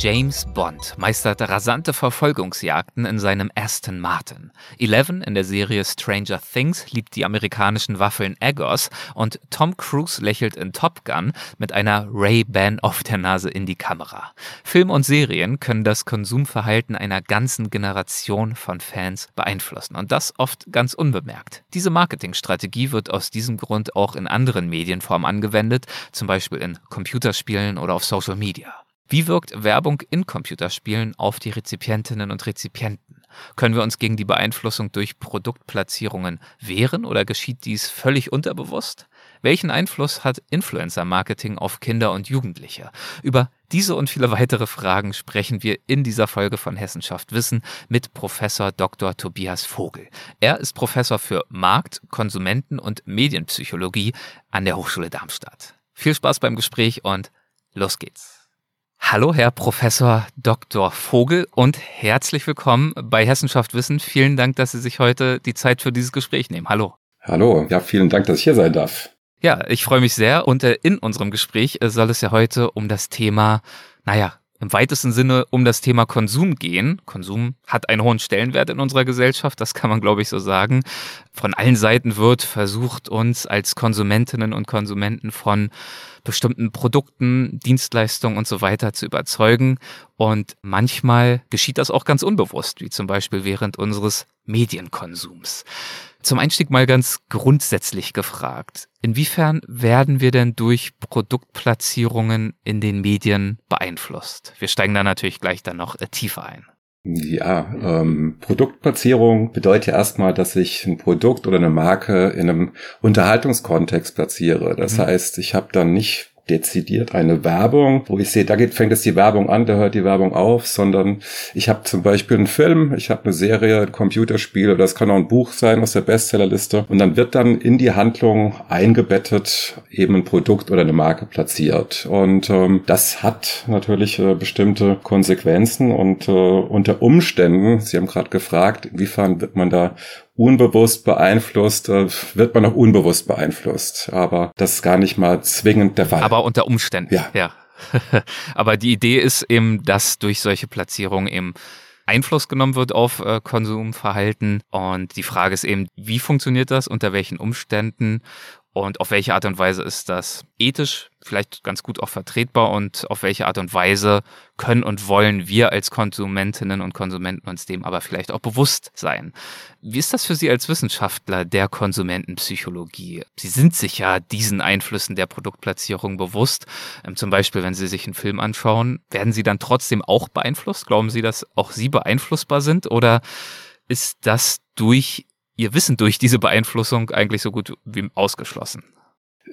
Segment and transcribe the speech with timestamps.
[0.00, 4.52] James Bond meistert rasante Verfolgungsjagden in seinem Aston Martin.
[4.78, 10.54] Eleven in der Serie Stranger Things liebt die amerikanischen Waffeln Eggos und Tom Cruise lächelt
[10.54, 14.30] in Top Gun mit einer Ray-Ban auf der Nase in die Kamera.
[14.62, 20.70] Film und Serien können das Konsumverhalten einer ganzen Generation von Fans beeinflussen und das oft
[20.70, 21.64] ganz unbemerkt.
[21.74, 27.78] Diese Marketingstrategie wird aus diesem Grund auch in anderen Medienformen angewendet, zum Beispiel in Computerspielen
[27.78, 28.72] oder auf Social Media.
[29.10, 33.22] Wie wirkt Werbung in Computerspielen auf die Rezipientinnen und Rezipienten?
[33.56, 39.06] Können wir uns gegen die Beeinflussung durch Produktplatzierungen wehren oder geschieht dies völlig unterbewusst?
[39.40, 42.90] Welchen Einfluss hat Influencer-Marketing auf Kinder und Jugendliche?
[43.22, 48.12] Über diese und viele weitere Fragen sprechen wir in dieser Folge von Hessenschaft Wissen mit
[48.12, 49.16] Professor Dr.
[49.16, 50.08] Tobias Vogel.
[50.40, 54.12] Er ist Professor für Markt-, Konsumenten- und Medienpsychologie
[54.50, 55.76] an der Hochschule Darmstadt.
[55.94, 57.32] Viel Spaß beim Gespräch und
[57.72, 58.37] los geht's.
[59.00, 60.90] Hallo, Herr Professor Dr.
[60.90, 64.00] Vogel und herzlich willkommen bei Hessenschaft Wissen.
[64.00, 66.68] Vielen Dank, dass Sie sich heute die Zeit für dieses Gespräch nehmen.
[66.68, 66.94] Hallo.
[67.22, 69.10] Hallo, ja, vielen Dank, dass ich hier sein darf.
[69.40, 72.70] Ja, ich freue mich sehr und äh, in unserem Gespräch äh, soll es ja heute
[72.72, 73.62] um das Thema,
[74.04, 77.00] naja, im weitesten Sinne um das Thema Konsum gehen.
[77.04, 80.82] Konsum hat einen hohen Stellenwert in unserer Gesellschaft, das kann man, glaube ich, so sagen.
[81.32, 85.70] Von allen Seiten wird versucht, uns als Konsumentinnen und Konsumenten von
[86.28, 89.78] bestimmten Produkten, Dienstleistungen und so weiter zu überzeugen.
[90.16, 95.64] Und manchmal geschieht das auch ganz unbewusst, wie zum Beispiel während unseres Medienkonsums.
[96.20, 98.88] Zum Einstieg mal ganz grundsätzlich gefragt.
[99.00, 104.52] Inwiefern werden wir denn durch Produktplatzierungen in den Medien beeinflusst?
[104.58, 106.66] Wir steigen da natürlich gleich dann noch äh, tiefer ein.
[107.14, 112.72] Ja, ähm, Produktplatzierung bedeutet ja erstmal, dass ich ein Produkt oder eine Marke in einem
[113.00, 114.76] Unterhaltungskontext platziere.
[114.76, 115.02] Das mhm.
[115.02, 119.04] heißt, ich habe dann nicht dezidiert eine Werbung, wo ich sehe, da geht, fängt jetzt
[119.04, 121.18] die Werbung an, da hört die Werbung auf, sondern
[121.54, 125.10] ich habe zum Beispiel einen Film, ich habe eine Serie, ein Computerspiel oder es kann
[125.10, 129.80] auch ein Buch sein aus der Bestsellerliste und dann wird dann in die Handlung eingebettet
[129.90, 132.06] eben ein Produkt oder eine Marke platziert.
[132.06, 138.30] Und ähm, das hat natürlich äh, bestimmte Konsequenzen und äh, unter Umständen, Sie haben gerade
[138.30, 139.96] gefragt, inwiefern wird man da
[140.38, 144.10] unbewusst beeinflusst, äh, wird man auch unbewusst beeinflusst.
[144.12, 146.22] Aber das ist gar nicht mal zwingend der Fall.
[146.22, 147.12] Aber unter Umständen.
[147.12, 147.28] Ja.
[147.34, 147.52] ja.
[148.54, 151.54] Aber die Idee ist eben, dass durch solche Platzierungen eben
[152.06, 154.62] Einfluss genommen wird auf äh, Konsumverhalten.
[154.70, 158.22] Und die Frage ist eben, wie funktioniert das, unter welchen Umständen
[158.84, 163.08] und auf welche Art und Weise ist das ethisch vielleicht ganz gut auch vertretbar und
[163.10, 164.22] auf welche Art und Weise
[164.56, 169.32] können und wollen wir als Konsumentinnen und Konsumenten uns dem aber vielleicht auch bewusst sein.
[169.80, 173.24] Wie ist das für Sie als Wissenschaftler der Konsumentenpsychologie?
[173.36, 176.66] Sie sind sich ja diesen Einflüssen der Produktplatzierung bewusst.
[177.04, 180.86] Ähm, zum Beispiel, wenn Sie sich einen Film anschauen, werden Sie dann trotzdem auch beeinflusst?
[180.86, 183.20] Glauben Sie, dass auch Sie beeinflussbar sind oder
[183.88, 185.26] ist das durch
[185.58, 188.84] Ihr Wissen durch diese Beeinflussung eigentlich so gut wie ausgeschlossen?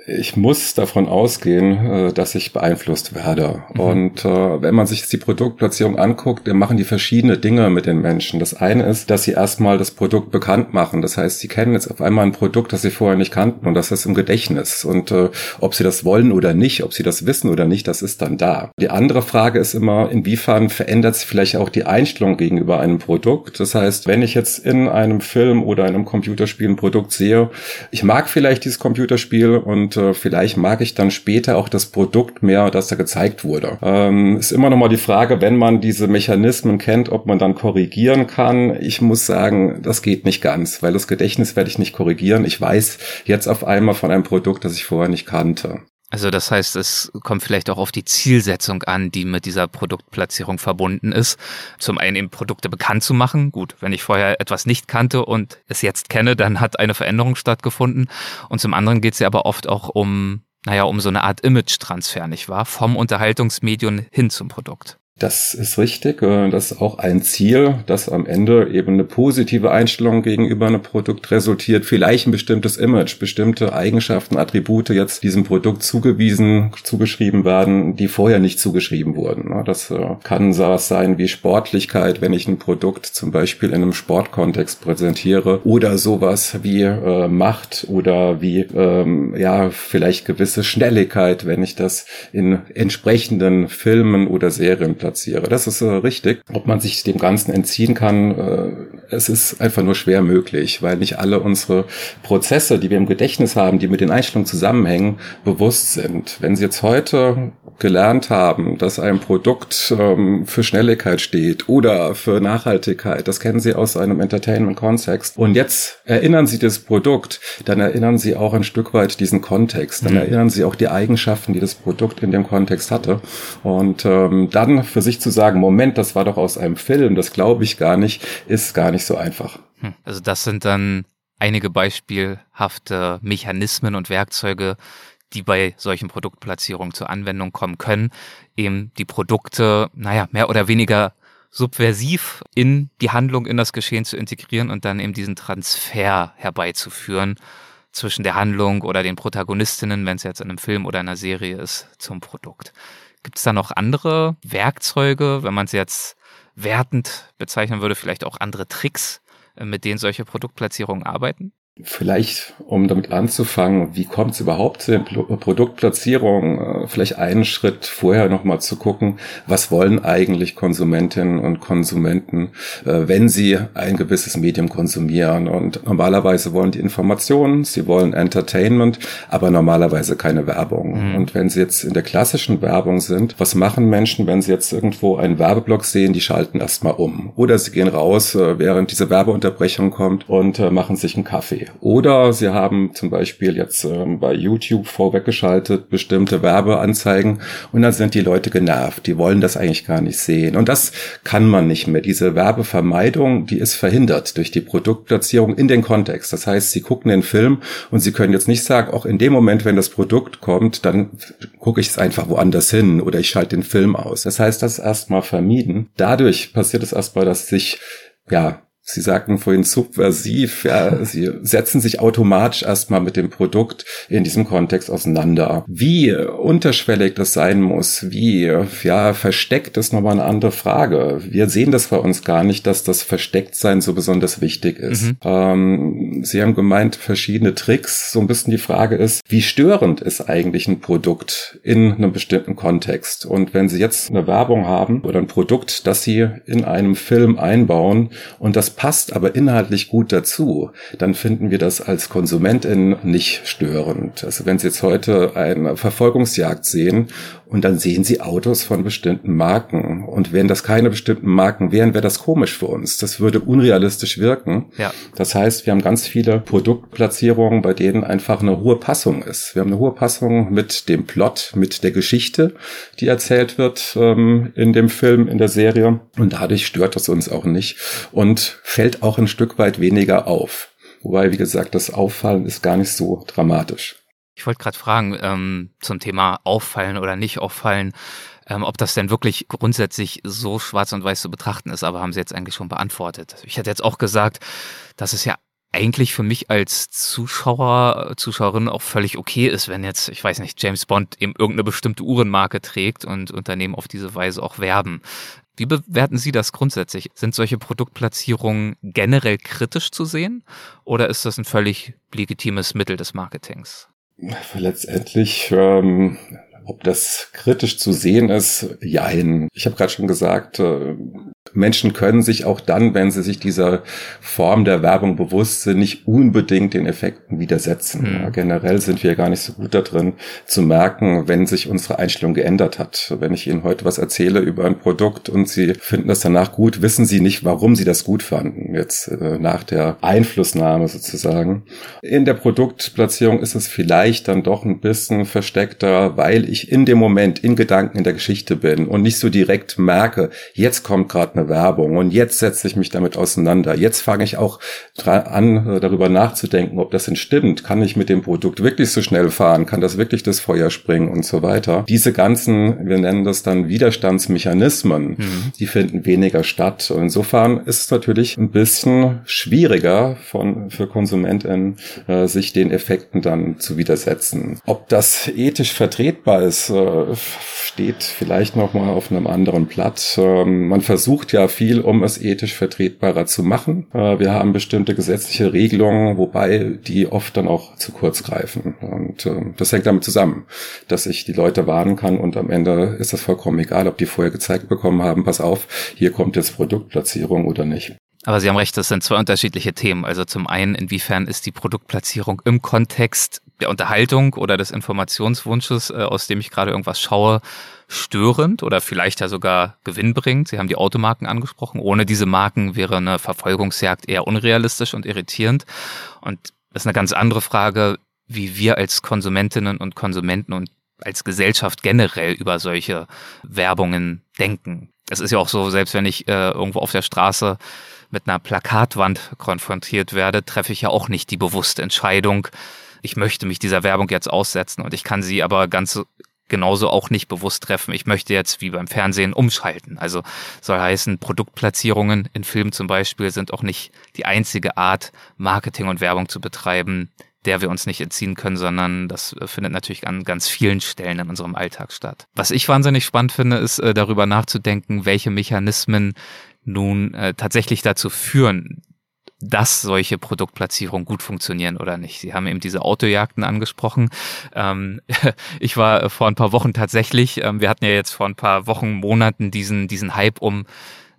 [0.08, 3.64] Ich muss davon ausgehen, äh, dass ich beeinflusst werde.
[3.74, 3.80] Mhm.
[3.80, 8.02] Und äh, wenn man sich die Produktplatzierung anguckt, dann machen die verschiedene Dinge mit den
[8.02, 8.40] Menschen.
[8.40, 11.02] Das eine ist, dass sie erstmal das Produkt bekannt machen.
[11.02, 13.74] Das heißt, sie kennen jetzt auf einmal ein Produkt, das sie vorher nicht kannten und
[13.74, 14.86] das ist im Gedächtnis.
[14.86, 15.30] Und äh,
[15.60, 18.38] ob sie das wollen oder nicht, ob sie das wissen oder nicht, das ist dann
[18.38, 18.72] da.
[18.80, 23.60] Die andere Frage ist immer, inwiefern verändert sich vielleicht auch die Einstellung gegenüber einem Produkt.
[23.60, 27.50] Das heißt, wenn ich jetzt in einem Film oder einem Computerspiel ein Produkt sehe,
[27.92, 32.44] ich mag vielleicht dieses Computerspiel und äh, vielleicht mag ich dann später auch das Produkt
[32.44, 33.78] mehr, das da gezeigt wurde.
[33.82, 37.56] Ähm, ist immer noch mal die Frage, wenn man diese Mechanismen kennt, ob man dann
[37.56, 38.76] korrigieren kann.
[38.82, 42.46] Ich muss sagen, das geht nicht ganz, weil das Gedächtnis werde ich nicht korrigieren.
[42.46, 45.82] Ich weiß jetzt auf einmal von einem Produkt, das ich vorher nicht kannte.
[46.16, 50.60] Also das heißt, es kommt vielleicht auch auf die Zielsetzung an, die mit dieser Produktplatzierung
[50.60, 51.38] verbunden ist.
[51.78, 53.52] Zum einen eben Produkte bekannt zu machen.
[53.52, 57.36] Gut, wenn ich vorher etwas nicht kannte und es jetzt kenne, dann hat eine Veränderung
[57.36, 58.10] stattgefunden.
[58.48, 61.42] Und zum anderen geht es ja aber oft auch um, naja, um so eine Art
[61.42, 62.64] Image-Transfer, nicht wahr?
[62.64, 64.98] Vom Unterhaltungsmedium hin zum Produkt.
[65.18, 66.22] Das ist richtig.
[66.22, 70.82] Äh, das ist auch ein Ziel, dass am Ende eben eine positive Einstellung gegenüber einem
[70.82, 71.86] Produkt resultiert.
[71.86, 78.40] Vielleicht ein bestimmtes Image, bestimmte Eigenschaften, Attribute jetzt diesem Produkt zugewiesen, zugeschrieben werden, die vorher
[78.40, 79.64] nicht zugeschrieben wurden.
[79.64, 83.94] Das äh, kann sowas sein wie Sportlichkeit, wenn ich ein Produkt zum Beispiel in einem
[83.94, 91.64] Sportkontext präsentiere oder sowas wie äh, Macht oder wie ähm, ja vielleicht gewisse Schnelligkeit, wenn
[91.64, 95.48] ich das in entsprechenden Filmen oder Serien platziere.
[95.48, 96.42] Das ist äh, richtig.
[96.52, 98.72] Ob man sich dem Ganzen entziehen kann, äh,
[99.12, 101.86] es ist einfach nur schwer möglich, weil nicht alle unsere
[102.24, 106.38] Prozesse, die wir im Gedächtnis haben, die mit den Einstellungen zusammenhängen, bewusst sind.
[106.40, 112.40] Wenn Sie jetzt heute gelernt haben, dass ein Produkt ähm, für Schnelligkeit steht oder für
[112.40, 118.18] Nachhaltigkeit, das kennen Sie aus einem Entertainment-Kontext, und jetzt erinnern Sie das Produkt, dann erinnern
[118.18, 120.20] Sie auch ein Stück weit diesen Kontext, dann mhm.
[120.20, 123.20] erinnern Sie auch die Eigenschaften, die das Produkt in dem Kontext hatte.
[123.64, 127.34] Und ähm, dann für sich zu sagen, Moment, das war doch aus einem Film, das
[127.34, 129.60] glaube ich gar nicht, ist gar nicht so einfach.
[129.82, 129.94] Hm.
[130.06, 131.04] Also das sind dann
[131.38, 134.78] einige beispielhafte Mechanismen und Werkzeuge,
[135.34, 138.10] die bei solchen Produktplatzierungen zur Anwendung kommen können,
[138.56, 141.12] eben die Produkte, naja, mehr oder weniger
[141.52, 147.36] subversiv in die Handlung, in das Geschehen zu integrieren und dann eben diesen Transfer herbeizuführen
[147.92, 151.58] zwischen der Handlung oder den Protagonistinnen, wenn es jetzt in einem Film oder einer Serie
[151.58, 152.72] ist, zum Produkt.
[153.26, 156.16] Gibt es da noch andere Werkzeuge, wenn man es jetzt
[156.54, 159.24] wertend bezeichnen würde, vielleicht auch andere Tricks,
[159.56, 161.52] äh, mit denen solche Produktplatzierungen arbeiten?
[161.84, 166.84] Vielleicht, um damit anzufangen, wie kommt es überhaupt zu den Produktplatzierungen?
[166.84, 172.52] Äh, vielleicht einen Schritt vorher nochmal zu gucken, was wollen eigentlich Konsumentinnen und Konsumenten,
[172.86, 175.50] äh, wenn sie ein gewisses Medium konsumieren.
[175.50, 181.10] Und normalerweise wollen die Informationen, sie wollen Entertainment, aber normalerweise keine Werbung.
[181.10, 181.16] Mhm.
[181.16, 184.72] Und wenn sie jetzt in der klassischen Werbung sind, was machen Menschen, wenn sie jetzt
[184.72, 187.34] irgendwo einen Werbeblock sehen, die schalten erstmal um.
[187.36, 191.65] Oder sie gehen raus, äh, während diese Werbeunterbrechung kommt und machen sich einen Kaffee.
[191.82, 197.42] Oder sie haben zum Beispiel jetzt ähm, bei YouTube vorweggeschaltet bestimmte Werbeanzeigen
[197.72, 199.08] und dann sind die Leute genervt.
[199.08, 200.56] Die wollen das eigentlich gar nicht sehen.
[200.56, 200.92] Und das
[201.24, 202.02] kann man nicht mehr.
[202.02, 206.34] Diese Werbevermeidung, die ist verhindert durch die Produktplatzierung in den Kontext.
[206.34, 209.34] Das heißt, sie gucken den Film und sie können jetzt nicht sagen, auch in dem
[209.34, 211.10] Moment, wenn das Produkt kommt, dann
[211.60, 214.24] gucke ich es einfach woanders hin oder ich schalte den Film aus.
[214.24, 215.90] Das heißt, das erstmal vermieden.
[215.98, 217.80] Dadurch passiert es erstmal, dass sich
[218.30, 224.24] ja, Sie sagten vorhin subversiv, ja, Sie setzen sich automatisch erstmal mit dem Produkt in
[224.24, 225.66] diesem Kontext auseinander.
[225.68, 228.52] Wie unterschwellig das sein muss, wie
[228.84, 231.22] ja versteckt ist nochmal eine andere Frage.
[231.28, 235.04] Wir sehen das bei uns gar nicht, dass das Verstecktsein so besonders wichtig ist.
[235.04, 235.18] Mhm.
[235.24, 238.12] Ähm, Sie haben gemeint, verschiedene Tricks.
[238.12, 242.56] So ein bisschen die Frage ist, wie störend ist eigentlich ein Produkt in einem bestimmten
[242.56, 243.26] Kontext?
[243.26, 247.40] Und wenn Sie jetzt eine Werbung haben oder ein Produkt, das Sie in einem Film
[247.40, 253.48] einbauen und das passt aber inhaltlich gut dazu, dann finden wir das als Konsumentin nicht
[253.48, 254.24] störend.
[254.24, 257.08] Also wenn Sie jetzt heute eine Verfolgungsjagd sehen
[257.56, 261.94] und dann sehen Sie Autos von bestimmten Marken und wenn das keine bestimmten Marken wären,
[261.94, 262.98] wäre das komisch für uns.
[262.98, 264.66] Das würde unrealistisch wirken.
[264.78, 264.94] Ja.
[265.16, 269.56] Das heißt, wir haben ganz viele Produktplatzierungen, bei denen einfach eine hohe Passung ist.
[269.56, 272.56] Wir haben eine hohe Passung mit dem Plot, mit der Geschichte,
[273.00, 277.30] die erzählt wird ähm, in dem Film, in der Serie und dadurch stört das uns
[277.30, 277.78] auch nicht.
[278.12, 280.74] Und fällt auch ein Stück weit weniger auf.
[281.04, 283.96] Wobei, wie gesagt, das Auffallen ist gar nicht so dramatisch.
[284.36, 287.94] Ich wollte gerade fragen ähm, zum Thema Auffallen oder nicht auffallen,
[288.48, 292.14] ähm, ob das denn wirklich grundsätzlich so schwarz und weiß zu betrachten ist, aber haben
[292.14, 293.38] Sie jetzt eigentlich schon beantwortet.
[293.44, 294.40] Ich hätte jetzt auch gesagt,
[294.98, 295.36] dass es ja
[295.72, 300.62] eigentlich für mich als Zuschauer, Zuschauerin auch völlig okay ist, wenn jetzt, ich weiß nicht,
[300.62, 305.02] James Bond eben irgendeine bestimmte Uhrenmarke trägt und Unternehmen auf diese Weise auch werben.
[305.58, 307.10] Wie bewerten Sie das grundsätzlich?
[307.14, 310.44] Sind solche Produktplatzierungen generell kritisch zu sehen
[310.84, 313.90] oder ist das ein völlig legitimes Mittel des Marketings?
[314.54, 316.18] Letztendlich ähm,
[316.66, 319.48] ob das kritisch zu sehen ist, jein.
[319.54, 320.96] Ich habe gerade schon gesagt, äh,
[321.54, 323.84] Menschen können sich auch dann, wenn sie sich dieser
[324.20, 328.02] Form der Werbung bewusst sind, nicht unbedingt den Effekten widersetzen.
[328.02, 328.24] Mhm.
[328.24, 330.14] Ja, generell sind wir gar nicht so gut da drin
[330.46, 333.16] zu merken, wenn sich unsere Einstellung geändert hat.
[333.20, 336.82] Wenn ich Ihnen heute was erzähle über ein Produkt und Sie finden das danach gut,
[336.82, 341.64] wissen Sie nicht, warum Sie das gut fanden, jetzt äh, nach der Einflussnahme sozusagen.
[342.02, 346.98] In der Produktplatzierung ist es vielleicht dann doch ein bisschen versteckter, weil ich in dem
[346.98, 351.35] Moment in Gedanken in der Geschichte bin und nicht so direkt merke, jetzt kommt gerade
[351.36, 353.76] eine Werbung und jetzt setze ich mich damit auseinander.
[353.76, 354.60] Jetzt fange ich auch
[355.06, 357.64] an, äh, darüber nachzudenken, ob das denn stimmt.
[357.64, 359.66] Kann ich mit dem Produkt wirklich so schnell fahren?
[359.66, 361.86] Kann das wirklich das Feuer springen und so weiter?
[361.88, 365.52] Diese ganzen, wir nennen das dann Widerstandsmechanismen, mhm.
[365.60, 366.92] die finden weniger statt.
[366.92, 371.78] Und insofern ist es natürlich ein bisschen schwieriger von, für KonsumentInnen,
[372.08, 374.60] äh, sich den Effekten dann zu widersetzen.
[374.66, 377.16] Ob das ethisch vertretbar ist, äh,
[377.64, 380.18] steht vielleicht noch mal auf einem anderen Blatt.
[380.18, 383.88] Ähm, man versucht ja viel, um es ethisch vertretbarer zu machen.
[383.94, 388.76] Äh, wir haben bestimmte gesetzliche Regelungen, wobei die oft dann auch zu kurz greifen.
[388.82, 390.46] Und äh, das hängt damit zusammen,
[390.88, 394.06] dass ich die Leute warnen kann und am Ende ist das vollkommen egal, ob die
[394.06, 397.96] vorher gezeigt bekommen haben, pass auf, hier kommt jetzt Produktplatzierung oder nicht.
[398.26, 400.04] Aber Sie haben recht, das sind zwei unterschiedliche Themen.
[400.04, 405.96] Also zum einen, inwiefern ist die Produktplatzierung im Kontext der Unterhaltung oder des Informationswunsches, äh,
[405.96, 407.42] aus dem ich gerade irgendwas schaue,
[407.88, 410.48] störend oder vielleicht ja sogar gewinnbringend.
[410.48, 411.80] Sie haben die Automarken angesprochen.
[411.80, 415.66] Ohne diese Marken wäre eine Verfolgungsjagd eher unrealistisch und irritierend.
[416.22, 416.40] Und
[416.74, 420.70] das ist eine ganz andere Frage, wie wir als Konsumentinnen und Konsumenten und
[421.02, 423.08] als Gesellschaft generell über solche
[423.44, 424.90] Werbungen denken.
[425.10, 427.58] Es ist ja auch so, selbst wenn ich äh, irgendwo auf der Straße
[428.10, 432.48] mit einer Plakatwand konfrontiert werde, treffe ich ja auch nicht die bewusste Entscheidung,
[433.06, 436.02] ich möchte mich dieser Werbung jetzt aussetzen und ich kann sie aber ganz
[436.48, 437.94] genauso auch nicht bewusst treffen.
[437.94, 439.98] Ich möchte jetzt wie beim Fernsehen umschalten.
[439.98, 440.22] Also
[440.62, 446.02] soll heißen, Produktplatzierungen in Filmen zum Beispiel sind auch nicht die einzige Art, Marketing und
[446.02, 447.10] Werbung zu betreiben,
[447.46, 451.30] der wir uns nicht entziehen können, sondern das findet natürlich an ganz vielen Stellen in
[451.30, 452.28] unserem Alltag statt.
[452.36, 456.14] Was ich wahnsinnig spannend finde, ist äh, darüber nachzudenken, welche Mechanismen
[456.64, 458.82] nun äh, tatsächlich dazu führen,
[459.42, 462.20] dass solche Produktplatzierungen gut funktionieren oder nicht.
[462.20, 464.10] Sie haben eben diese Autojagden angesprochen.
[464.54, 465.02] Ähm,
[465.60, 468.68] ich war vor ein paar Wochen tatsächlich, ähm, wir hatten ja jetzt vor ein paar
[468.68, 470.66] Wochen, Monaten diesen, diesen Hype um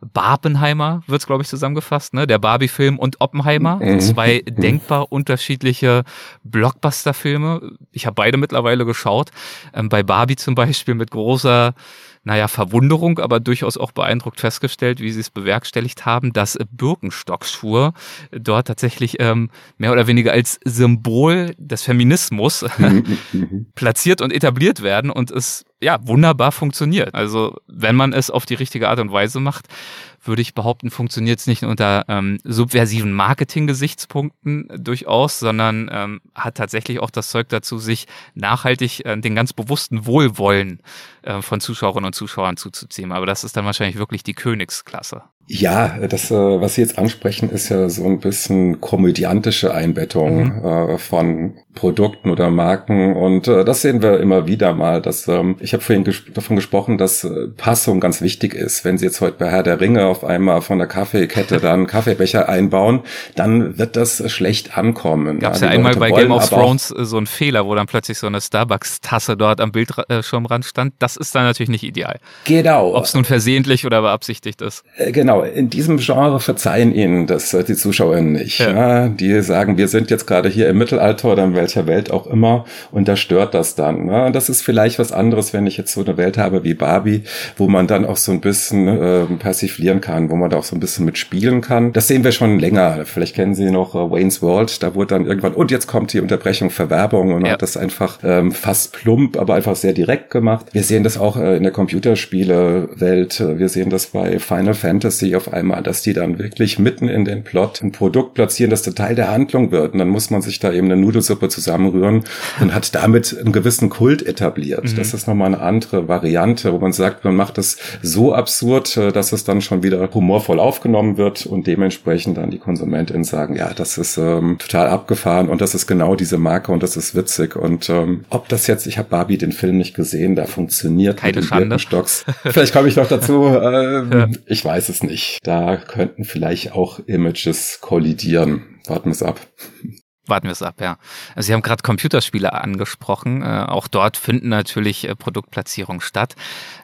[0.00, 2.26] Barbenheimer wird es, glaube ich, zusammengefasst, ne?
[2.26, 3.76] Der Barbie-Film und Oppenheimer.
[3.76, 4.00] Mhm.
[4.00, 4.60] Zwei mhm.
[4.60, 6.04] denkbar unterschiedliche
[6.44, 7.76] Blockbuster-Filme.
[7.92, 9.30] Ich habe beide mittlerweile geschaut.
[9.74, 11.74] Ähm, bei Barbie zum Beispiel mit großer
[12.26, 17.92] naja, Verwunderung, aber durchaus auch beeindruckt festgestellt, wie sie es bewerkstelligt haben, dass Birkenstockschuhe
[18.32, 22.64] dort tatsächlich ähm, mehr oder weniger als Symbol des Feminismus
[23.76, 27.14] platziert und etabliert werden und es ja wunderbar funktioniert.
[27.14, 29.66] Also wenn man es auf die richtige Art und Weise macht,
[30.28, 37.00] würde ich behaupten, funktioniert es nicht unter ähm, subversiven Marketing-Gesichtspunkten durchaus, sondern ähm, hat tatsächlich
[37.00, 40.80] auch das Zeug dazu, sich nachhaltig äh, den ganz bewussten Wohlwollen
[41.22, 43.12] äh, von Zuschauerinnen und Zuschauern zuzuziehen.
[43.12, 45.22] Aber das ist dann wahrscheinlich wirklich die Königsklasse.
[45.48, 50.64] Ja, das, äh, was Sie jetzt ansprechen, ist ja so ein bisschen komödiantische Einbettung mhm.
[50.64, 53.14] äh, von Produkten oder Marken.
[53.14, 55.00] Und äh, das sehen wir immer wieder mal.
[55.00, 58.84] Dass, ähm, ich habe vorhin ges davon gesprochen, dass äh, Passung ganz wichtig ist.
[58.84, 62.48] Wenn Sie jetzt heute bei Herr der Ringe auf einmal von der Kaffeekette dann Kaffeebecher
[62.48, 63.00] einbauen,
[63.34, 65.40] dann wird das schlecht ankommen.
[65.40, 67.86] Gab es ja, ja einmal bei Game of Thrones äh, so einen Fehler, wo dann
[67.86, 70.94] plötzlich so eine Starbucks-Tasse dort am Bildschirmrand stand.
[70.98, 72.18] Das ist dann natürlich nicht ideal.
[72.44, 72.94] Genau.
[72.94, 74.84] Ob es nun versehentlich oder beabsichtigt ist.
[74.96, 78.58] Äh, genau in diesem Genre verzeihen ihnen das äh, die ZuschauerInnen nicht.
[78.60, 78.70] Ja.
[78.70, 79.08] ja.
[79.08, 82.64] Die sagen, wir sind jetzt gerade hier im Mittelalter oder in welcher Welt auch immer
[82.90, 84.06] und da stört das dann.
[84.06, 84.30] Ne?
[84.32, 87.22] Das ist vielleicht was anderes, wenn ich jetzt so eine Welt habe wie Barbie,
[87.56, 90.76] wo man dann auch so ein bisschen äh, persiflieren kann, wo man da auch so
[90.76, 91.92] ein bisschen mitspielen kann.
[91.92, 93.04] Das sehen wir schon länger.
[93.04, 96.20] Vielleicht kennen Sie noch äh, Wayne's World, da wurde dann irgendwann, und jetzt kommt die
[96.20, 97.52] Unterbrechung für Werbung und ja.
[97.52, 100.66] hat das einfach ähm, fast plump, aber einfach sehr direkt gemacht.
[100.72, 103.44] Wir sehen das auch äh, in der Computerspiele-Welt.
[103.56, 107.44] Wir sehen das bei Final Fantasy auf einmal, dass die dann wirklich mitten in den
[107.44, 109.92] Plot ein Produkt platzieren, das Teil der Handlung wird.
[109.92, 112.24] Und dann muss man sich da eben eine Nudelsuppe zusammenrühren
[112.60, 114.84] und hat damit einen gewissen Kult etabliert.
[114.84, 114.96] Mhm.
[114.96, 119.12] Das ist nochmal eine andere Variante, wo man sagt, man macht das so absurd, äh,
[119.12, 123.72] dass es dann schon wieder humorvoll aufgenommen wird und dementsprechend dann die KonsumentInnen sagen, ja,
[123.74, 127.56] das ist ähm, total abgefahren und das ist genau diese Marke und das ist witzig.
[127.56, 131.40] Und ähm, ob das jetzt, ich habe Barbie den Film nicht gesehen, da funktioniert Keine
[131.40, 131.48] mit den
[132.44, 133.46] Vielleicht komme ich noch dazu.
[133.46, 134.28] Ähm, ja.
[134.46, 135.46] Ich weiß es nicht nicht.
[135.46, 138.80] Da könnten vielleicht auch Images kollidieren.
[138.86, 139.40] Warten wir es ab.
[140.26, 140.98] Warten wir es ab, ja.
[141.34, 143.42] Also Sie haben gerade Computerspiele angesprochen.
[143.42, 146.34] Äh, auch dort finden natürlich äh, Produktplatzierungen statt.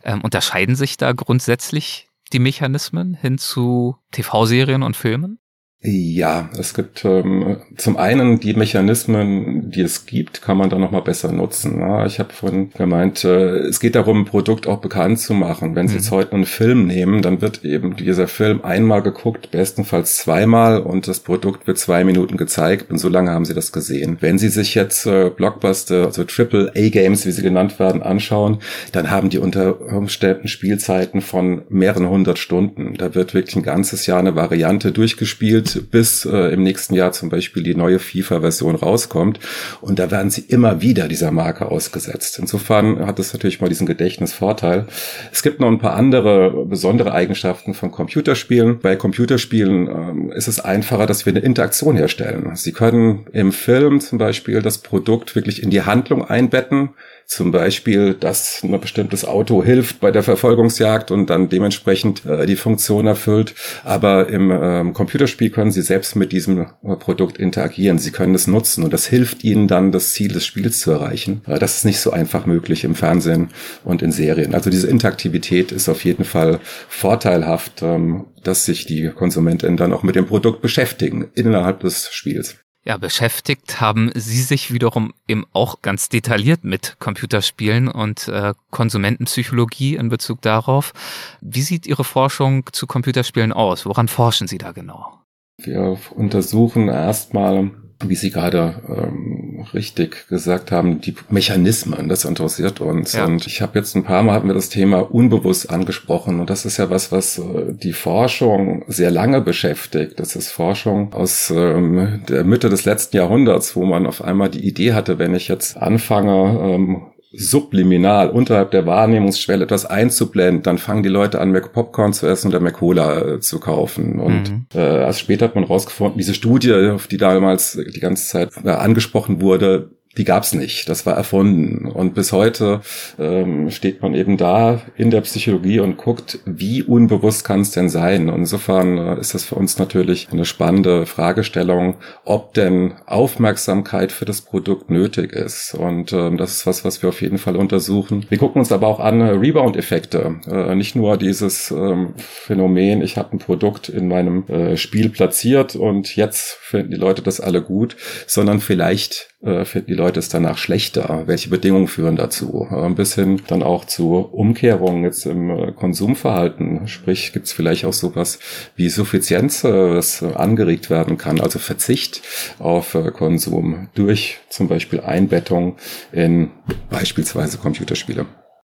[0.05, 5.39] Ähm, unterscheiden sich da grundsätzlich die Mechanismen hin zu TV-Serien und Filmen?
[5.85, 10.93] Ja, es gibt ähm, zum einen die Mechanismen, die es gibt, kann man da noch
[10.93, 11.81] mal besser nutzen.
[11.81, 15.75] Ja, ich habe vorhin gemeint, äh, es geht darum, ein Produkt auch bekannt zu machen.
[15.75, 15.99] Wenn Sie mhm.
[15.99, 21.09] jetzt heute einen Film nehmen, dann wird eben dieser Film einmal geguckt, bestenfalls zweimal und
[21.09, 24.19] das Produkt wird zwei Minuten gezeigt und so lange haben Sie das gesehen.
[24.21, 28.59] Wenn Sie sich jetzt äh, Blockbuster, also Triple A Games, wie sie genannt werden, anschauen,
[28.93, 32.95] dann haben die unter Umständen Spielzeiten von mehreren hundert Stunden.
[32.97, 37.29] Da wird wirklich ein ganzes Jahr eine Variante durchgespielt bis äh, im nächsten Jahr zum
[37.29, 39.41] Beispiel die neue FIFA-Version rauskommt.
[39.81, 42.39] Und da werden sie immer wieder dieser Marke ausgesetzt.
[42.39, 44.87] Insofern hat es natürlich mal diesen Gedächtnisvorteil.
[45.33, 48.81] Es gibt noch ein paar andere besondere Eigenschaften von Computerspielen.
[48.81, 52.51] Bei Computerspielen ähm, ist es einfacher, dass wir eine Interaktion herstellen.
[52.55, 56.91] Sie können im Film zum Beispiel das Produkt wirklich in die Handlung einbetten
[57.27, 62.57] zum Beispiel, dass ein bestimmtes Auto hilft bei der Verfolgungsjagd und dann dementsprechend äh, die
[62.57, 63.55] Funktion erfüllt.
[63.85, 67.99] Aber im ähm, Computerspiel können Sie selbst mit diesem äh, Produkt interagieren.
[67.99, 71.43] Sie können es nutzen und das hilft Ihnen dann, das Ziel des Spiels zu erreichen.
[71.47, 73.49] Äh, das ist nicht so einfach möglich im Fernsehen
[73.85, 74.55] und in Serien.
[74.55, 80.03] Also diese Interaktivität ist auf jeden Fall vorteilhaft, ähm, dass sich die Konsumentinnen dann auch
[80.03, 82.62] mit dem Produkt beschäftigen innerhalb des Spiels.
[82.85, 89.95] Ja, beschäftigt haben Sie sich wiederum eben auch ganz detailliert mit Computerspielen und äh, Konsumentenpsychologie
[89.95, 90.93] in Bezug darauf.
[91.41, 93.87] Wie sieht Ihre Forschung zu Computerspielen aus?
[93.87, 95.21] Woran forschen Sie da genau?
[95.59, 97.71] Wir untersuchen erstmal
[98.09, 99.42] wie Sie gerade ähm,
[99.73, 103.13] richtig gesagt haben, die Mechanismen, das interessiert uns.
[103.13, 103.25] Ja.
[103.25, 106.41] Und ich habe jetzt ein paar Mal hatten wir das Thema unbewusst angesprochen.
[106.41, 110.19] Und das ist ja was, was äh, die Forschung sehr lange beschäftigt.
[110.21, 114.67] Das ist Forschung aus ähm, der Mitte des letzten Jahrhunderts, wo man auf einmal die
[114.67, 117.03] Idee hatte, wenn ich jetzt anfange, ähm,
[117.35, 122.49] subliminal unterhalb der Wahrnehmungsschwelle etwas einzublenden, dann fangen die Leute an, mehr Popcorn zu essen
[122.49, 124.21] oder mehr Cola äh, zu kaufen.
[124.21, 124.67] Und mhm.
[124.75, 128.71] äh, erst später hat man rausgefunden, diese Studie, auf die damals die ganze Zeit äh,
[128.71, 130.89] angesprochen wurde, die gab's nicht.
[130.89, 131.87] Das war erfunden.
[131.87, 132.83] Und bis heute
[133.19, 137.89] ähm, steht man eben da in der Psychologie und guckt, wie unbewusst kann es denn
[137.89, 138.29] sein.
[138.29, 144.27] Und insofern äh, ist das für uns natürlich eine spannende Fragestellung, ob denn Aufmerksamkeit für
[144.27, 145.75] das Produkt nötig ist.
[145.75, 148.27] Und ähm, das ist was, was wir auf jeden Fall untersuchen.
[148.29, 150.41] Wir gucken uns aber auch an äh, Rebound-Effekte.
[150.47, 155.75] Äh, nicht nur dieses ähm, Phänomen, ich habe ein Produkt in meinem äh, Spiel platziert
[155.75, 160.29] und jetzt finden die Leute das alle gut, sondern vielleicht äh, finden die Leute es
[160.29, 161.25] danach schlechter?
[161.27, 162.67] Welche Bedingungen führen dazu?
[162.71, 166.87] Äh, ein bisschen dann auch zu Umkehrungen jetzt im äh, Konsumverhalten.
[166.87, 168.39] Sprich, gibt es vielleicht auch sowas
[168.77, 172.23] wie Suffizienz, das angeregt werden kann, also Verzicht
[172.59, 175.77] auf Konsum durch zum Beispiel Einbettung
[176.13, 176.51] in
[176.91, 178.27] beispielsweise Computerspiele.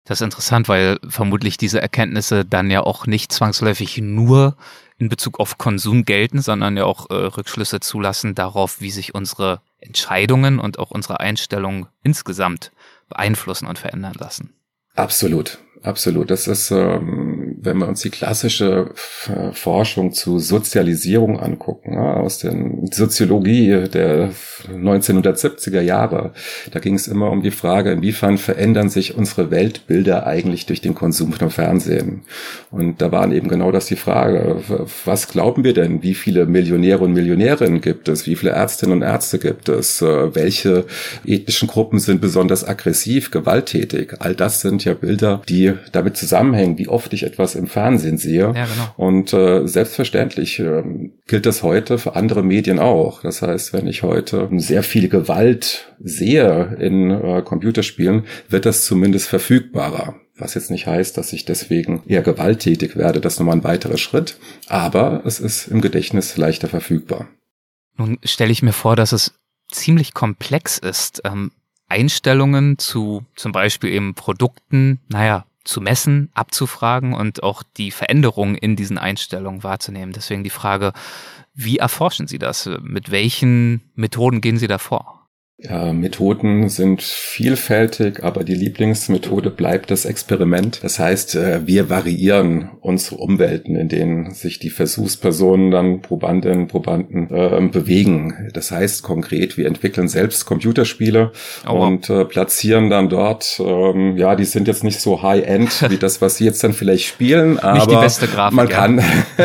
[0.05, 4.55] Das ist interessant, weil vermutlich diese Erkenntnisse dann ja auch nicht zwangsläufig nur
[4.97, 9.61] in Bezug auf Konsum gelten, sondern ja auch äh, Rückschlüsse zulassen darauf, wie sich unsere
[9.79, 12.71] Entscheidungen und auch unsere Einstellungen insgesamt
[13.09, 14.53] beeinflussen und verändern lassen.
[14.93, 16.29] Absolut, absolut.
[16.29, 18.91] Das ist, ähm, wenn wir uns die klassische
[19.53, 22.53] Forschung zu Sozialisierung angucken, aus der
[22.91, 24.31] Soziologie der
[24.69, 26.33] 1970er Jahre,
[26.71, 30.95] da ging es immer um die Frage, inwiefern verändern sich unsere Weltbilder eigentlich durch den
[30.95, 32.23] Konsum von Fernsehen?
[32.71, 34.61] Und da waren eben genau das die Frage,
[35.05, 36.03] was glauben wir denn?
[36.03, 38.27] Wie viele Millionäre und Millionärinnen gibt es?
[38.27, 40.01] Wie viele Ärztinnen und Ärzte gibt es?
[40.01, 40.85] Äh, welche
[41.25, 44.15] ethnischen Gruppen sind besonders aggressiv, gewalttätig?
[44.19, 48.53] All das sind ja Bilder, die damit zusammenhängen, wie oft ich etwas im Fernsehen sehe.
[48.55, 48.93] Ja, genau.
[48.97, 50.83] Und äh, selbstverständlich äh,
[51.27, 53.21] gilt das heute für andere Medien auch.
[53.21, 59.27] Das heißt, wenn ich heute sehr viel Gewalt sehe in äh, Computerspielen, wird das zumindest
[59.27, 60.15] verfügbarer.
[60.37, 63.21] Was jetzt nicht heißt, dass ich deswegen eher gewalttätig werde.
[63.21, 64.37] Das ist nochmal ein weiterer Schritt.
[64.67, 67.27] Aber es ist im Gedächtnis leichter verfügbar.
[67.97, 69.33] Nun stelle ich mir vor, dass es
[69.71, 71.51] ziemlich komplex ist, ähm,
[71.87, 78.75] Einstellungen zu zum Beispiel eben Produkten, naja, zu messen, abzufragen und auch die Veränderungen in
[78.75, 80.13] diesen Einstellungen wahrzunehmen.
[80.13, 80.93] Deswegen die Frage,
[81.53, 82.69] wie erforschen Sie das?
[82.81, 85.24] Mit welchen Methoden gehen Sie da vor?
[85.57, 90.83] Ja, Methoden sind vielfältig, aber die Lieblingsmethode bleibt das Experiment.
[90.83, 97.29] Das heißt, äh, wir variieren unsere Umwelten, in denen sich die Versuchspersonen dann Probandinnen, Probanden
[97.33, 98.49] äh, bewegen.
[98.53, 101.31] Das heißt konkret, wir entwickeln selbst Computerspiele
[101.65, 101.71] oh.
[101.71, 106.21] und äh, platzieren dann dort, ähm, ja, die sind jetzt nicht so high-end wie das,
[106.21, 109.01] was sie jetzt dann vielleicht spielen, aber nicht die beste Grafik, man kann,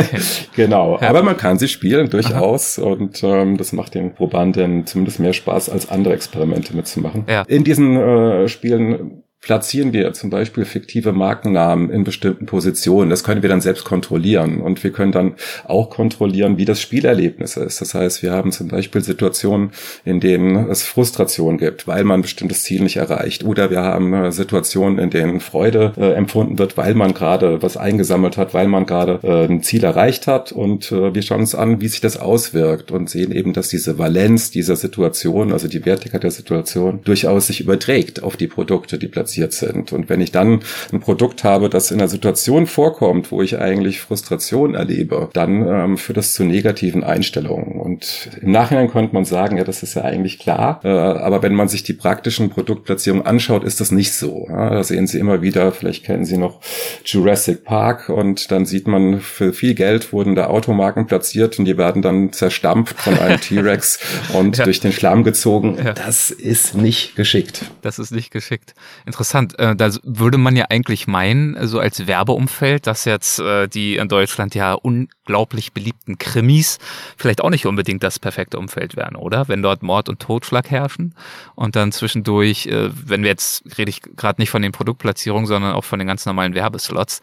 [0.57, 1.09] genau, ja.
[1.09, 2.87] aber man kann sie spielen durchaus Aha.
[2.89, 7.25] und ähm, das macht den Probanden zumindest mehr Spaß als andere andere Experimente mitzumachen.
[7.29, 7.43] Ja.
[7.43, 13.09] In diesen äh, Spielen platzieren wir zum Beispiel fiktive Markennamen in bestimmten Positionen.
[13.09, 17.57] Das können wir dann selbst kontrollieren und wir können dann auch kontrollieren, wie das Spielerlebnis
[17.57, 17.81] ist.
[17.81, 19.71] Das heißt, wir haben zum Beispiel Situationen,
[20.05, 23.43] in denen es Frustration gibt, weil man ein bestimmtes Ziel nicht erreicht.
[23.43, 27.79] Oder wir haben äh, Situationen, in denen Freude äh, empfunden wird, weil man gerade was
[27.79, 30.53] eingesammelt hat, weil man gerade äh, ein Ziel erreicht hat.
[30.53, 33.99] Und äh, wir schauen uns an, wie sich das auswirkt und sehen eben, dass diese
[33.99, 39.09] Valenz dieser Situation, also die Wertigkeit der Situation, durchaus sich überträgt auf die Produkte, die
[39.09, 39.93] platziert platziert sind.
[39.93, 40.61] Und wenn ich dann
[40.93, 45.99] ein Produkt habe, das in einer Situation vorkommt, wo ich eigentlich Frustration erlebe, dann ähm,
[45.99, 47.81] führt das zu negativen Einstellungen.
[47.81, 50.81] Und im Nachhinein könnte man sagen, ja, das ist ja eigentlich klar.
[50.85, 54.47] Äh, aber wenn man sich die praktischen Produktplatzierungen anschaut, ist das nicht so.
[54.49, 56.61] Ja, da sehen Sie immer wieder, vielleicht kennen Sie noch
[57.05, 61.79] Jurassic Park und dann sieht man, für viel Geld wurden da Automarken platziert und die
[61.79, 64.01] werden dann zerstampft von einem T-Rex
[64.33, 64.65] und ja.
[64.65, 65.79] durch den Schlamm gezogen.
[65.83, 65.93] Ja.
[65.93, 67.67] Das ist nicht geschickt.
[67.83, 68.75] Das ist nicht geschickt.
[69.07, 69.20] Interessant.
[69.21, 74.09] Äh, da würde man ja eigentlich meinen, so als Werbeumfeld, dass jetzt äh, die in
[74.09, 76.79] Deutschland ja unglaublich beliebten Krimis
[77.17, 79.49] vielleicht auch nicht unbedingt das perfekte Umfeld wären, oder?
[79.49, 81.15] Wenn dort Mord und Totschlag herrschen
[81.55, 85.75] und dann zwischendurch, äh, wenn wir jetzt, rede ich gerade nicht von den Produktplatzierungen, sondern
[85.75, 87.21] auch von den ganz normalen Werbeslots.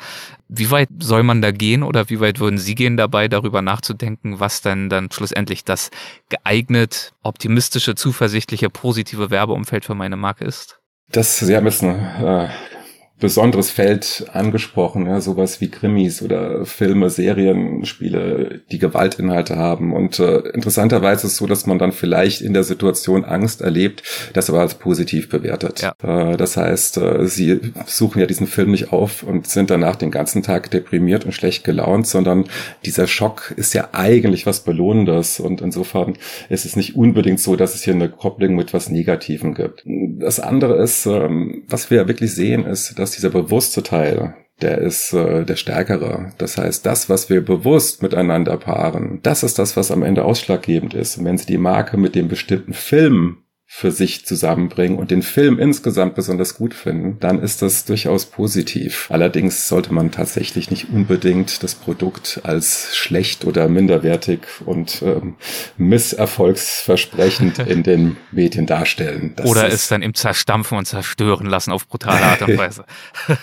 [0.49, 4.39] Wie weit soll man da gehen oder wie weit würden Sie gehen dabei, darüber nachzudenken,
[4.39, 5.89] was denn dann schlussendlich das
[6.29, 10.79] geeignet, optimistische, zuversichtliche, positive Werbeumfeld für meine Marke ist?
[11.11, 12.76] Das, Sie haben jetzt eine äh,
[13.19, 19.91] besonderes Feld angesprochen, ja, sowas wie Krimis oder Filme, Serien, Spiele, die Gewaltinhalte haben.
[19.91, 24.03] Und äh, interessanterweise ist es so, dass man dann vielleicht in der Situation Angst erlebt,
[24.33, 25.81] das aber als positiv bewertet.
[25.81, 25.93] Ja.
[26.03, 30.11] Äh, das heißt, äh, sie suchen ja diesen Film nicht auf und sind danach den
[30.11, 32.45] ganzen Tag deprimiert und schlecht gelaunt, sondern
[32.85, 35.39] dieser Schock ist ja eigentlich was Belohnendes.
[35.39, 36.17] Und insofern
[36.49, 39.83] ist es nicht unbedingt so, dass es hier eine Kopplung mit was Negativem gibt.
[39.85, 44.79] Das andere ist, ähm, was wir wirklich sehen, ist, dass dass dieser bewusste Teil, der
[44.79, 46.33] ist äh, der stärkere.
[46.37, 50.93] Das heißt, das, was wir bewusst miteinander paaren, das ist das, was am Ende ausschlaggebend
[50.93, 51.17] ist.
[51.17, 53.37] Und wenn Sie die Marke mit dem bestimmten Film
[53.69, 59.07] für sich zusammenbringen und den Film insgesamt besonders gut finden, dann ist das durchaus positiv.
[59.11, 65.35] Allerdings sollte man tatsächlich nicht unbedingt das Produkt als schlecht oder minderwertig und ähm,
[65.77, 69.33] misserfolgsversprechend in den Medien darstellen.
[69.35, 72.85] Das oder es dann im Zerstampfen und Zerstören lassen auf brutale Art und Weise.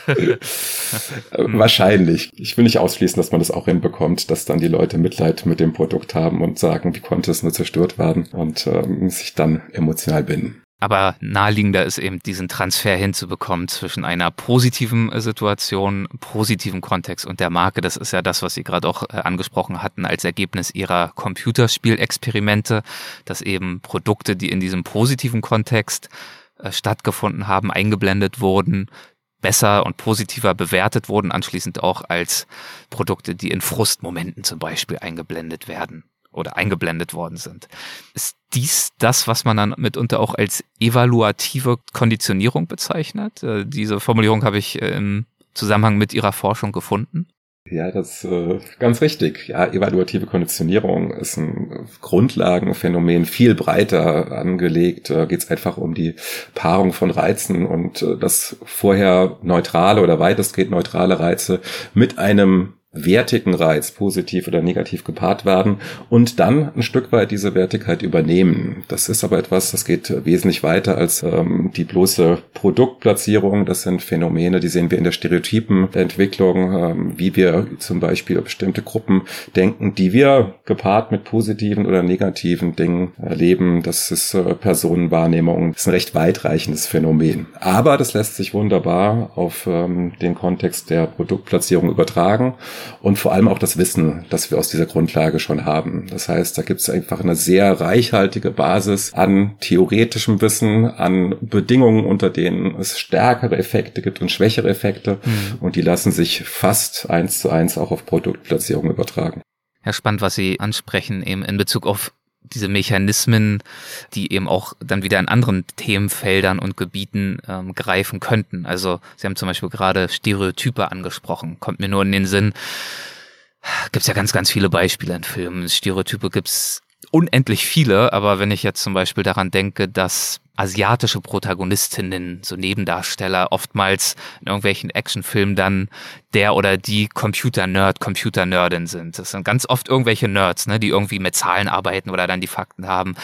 [1.33, 2.33] Wahrscheinlich.
[2.37, 5.61] Ich will nicht ausschließen, dass man das auch hinbekommt, dass dann die Leute Mitleid mit
[5.61, 9.63] dem Produkt haben und sagen, wie konnte es nur zerstört werden und ähm, sich dann
[9.73, 10.61] emotional emotional bin.
[10.81, 17.41] Aber naheliegender ist eben diesen Transfer hinzubekommen zwischen einer positiven äh, Situation, positiven Kontext und
[17.41, 17.81] der Marke.
[17.81, 22.83] Das ist ja das, was Sie gerade auch äh, angesprochen hatten als Ergebnis Ihrer Computerspielexperimente,
[23.25, 26.11] dass eben Produkte, die in diesem positiven Kontext
[26.59, 28.91] äh, stattgefunden haben, eingeblendet wurden,
[29.41, 32.47] besser und positiver bewertet wurden, anschließend auch als
[32.91, 37.69] Produkte, die in Frustmomenten zum Beispiel eingeblendet werden oder eingeblendet worden sind.
[38.15, 43.43] Ist dies das, was man dann mitunter auch als evaluative Konditionierung bezeichnet?
[43.43, 47.29] Äh, diese Formulierung habe ich äh, im Zusammenhang mit Ihrer Forschung gefunden.
[47.71, 49.49] Ja, das äh, ganz richtig.
[49.49, 55.09] Ja, evaluative Konditionierung ist ein Grundlagenphänomen, viel breiter angelegt.
[55.09, 56.15] Da geht es einfach um die
[56.55, 61.61] Paarung von Reizen und äh, das vorher neutrale oder weitestgehend neutrale Reize
[61.95, 65.79] mit einem wertigen Reiz positiv oder negativ gepaart werden
[66.09, 68.85] und dann ein Stück weit diese Wertigkeit übernehmen.
[68.89, 73.67] Das ist aber etwas, das geht wesentlich weiter als ähm, die bloße Produktplatzierung.
[73.67, 78.83] Das sind Phänomene, die sehen wir in der Stereotypenentwicklung, ähm, wie wir zum Beispiel bestimmte
[78.83, 79.23] Gruppen
[79.57, 83.83] denken, die wir gepaart mit positiven oder negativen Dingen erleben.
[83.83, 85.73] Das ist äh, Personenwahrnehmung.
[85.73, 87.47] Das ist ein recht weitreichendes Phänomen.
[87.59, 92.55] Aber das lässt sich wunderbar auf ähm, den Kontext der Produktplatzierung übertragen
[93.01, 96.07] und vor allem auch das Wissen, das wir aus dieser Grundlage schon haben.
[96.11, 102.05] Das heißt, da gibt es einfach eine sehr reichhaltige Basis an theoretischem Wissen, an Bedingungen,
[102.05, 105.59] unter denen es stärkere Effekte gibt und schwächere Effekte mhm.
[105.61, 109.43] und die lassen sich fast eins zu eins auch auf Produktplatzierung übertragen.
[109.85, 112.13] Ja, spannend, was Sie ansprechen, eben in Bezug auf
[112.45, 113.63] diese Mechanismen,
[114.15, 118.67] die eben auch dann wieder in anderen Themenfeldern und Gebieten ähm, greifen könnten.
[118.67, 122.53] Also Sie haben zum Beispiel gerade Stereotype angesprochen, kommt mir nur in den Sinn.
[123.93, 125.69] Gibt es ja ganz, ganz viele Beispiele in Filmen.
[125.69, 132.41] Stereotype gibt's unendlich viele, aber wenn ich jetzt zum Beispiel daran denke, dass asiatische Protagonistinnen,
[132.45, 135.89] so Nebendarsteller, oftmals in irgendwelchen Actionfilmen dann
[136.33, 139.19] der oder die Computer-Nerd, Computer-Nerdin sind.
[139.19, 142.47] Das sind ganz oft irgendwelche Nerds, ne, die irgendwie mit Zahlen arbeiten oder dann die
[142.47, 143.17] Fakten haben.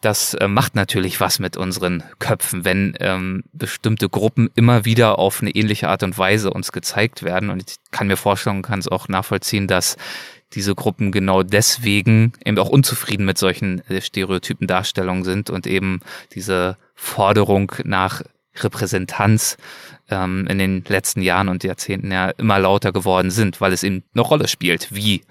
[0.00, 5.40] Das äh, macht natürlich was mit unseren Köpfen, wenn ähm, bestimmte Gruppen immer wieder auf
[5.40, 7.50] eine ähnliche Art und Weise uns gezeigt werden.
[7.50, 9.96] Und ich kann mir vorstellen, kann es auch nachvollziehen, dass
[10.54, 16.00] diese Gruppen genau deswegen eben auch unzufrieden mit solchen stereotypen Darstellungen sind und eben
[16.34, 18.22] diese Forderung nach
[18.56, 19.56] Repräsentanz
[20.10, 24.04] ähm, in den letzten Jahren und Jahrzehnten ja immer lauter geworden sind, weil es eben
[24.14, 25.22] eine Rolle spielt, wie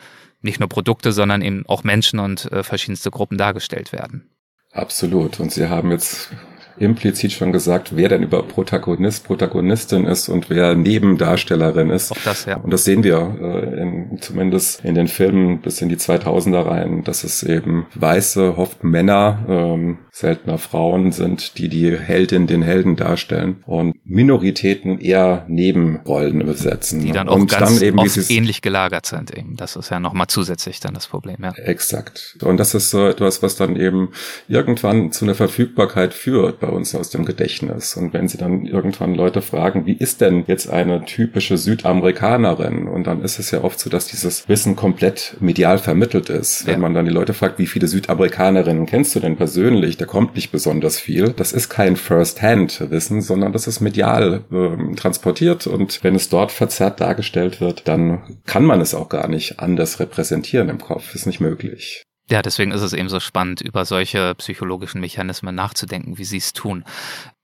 [0.41, 4.29] nicht nur Produkte, sondern eben auch Menschen und äh, verschiedenste Gruppen dargestellt werden.
[4.71, 5.39] Absolut.
[5.39, 6.31] Und Sie haben jetzt
[6.79, 12.11] implizit schon gesagt, wer denn über Protagonist, Protagonistin ist und wer Nebendarstellerin ist.
[12.11, 12.57] Auch das, ja.
[12.57, 17.03] Und das sehen wir äh, in, zumindest in den Filmen bis in die 2000er rein,
[17.03, 22.95] dass es eben weiße, oft Männer, ähm, seltener Frauen sind, die die Heldin, den Helden
[22.95, 27.01] darstellen und Minoritäten eher Nebenrollen besetzen.
[27.01, 29.55] Die dann auch und ganz dann eben oft ähnlich gelagert sind eben.
[29.55, 31.51] Das ist ja nochmal zusätzlich dann das Problem, ja.
[31.53, 32.37] Exakt.
[32.41, 34.09] Und das ist so etwas, was dann eben
[34.47, 37.95] irgendwann zu einer Verfügbarkeit führt bei uns aus dem Gedächtnis.
[37.95, 42.87] Und wenn sie dann irgendwann Leute fragen, wie ist denn jetzt eine typische Südamerikanerin?
[42.87, 46.67] Und dann ist es ja oft so, dass dieses Wissen komplett medial vermittelt ist.
[46.67, 46.73] Ja.
[46.73, 49.97] Wenn man dann die Leute fragt, wie viele Südamerikanerinnen kennst du denn persönlich?
[49.97, 51.29] Da kommt nicht besonders viel.
[51.29, 55.67] Das ist kein First-Hand-Wissen, sondern das ist medial äh, transportiert.
[55.67, 59.99] Und wenn es dort verzerrt dargestellt wird, dann kann man es auch gar nicht anders
[59.99, 61.15] repräsentieren im Kopf.
[61.15, 62.06] Ist nicht möglich.
[62.29, 66.53] Ja, deswegen ist es eben so spannend, über solche psychologischen Mechanismen nachzudenken, wie Sie es
[66.53, 66.83] tun.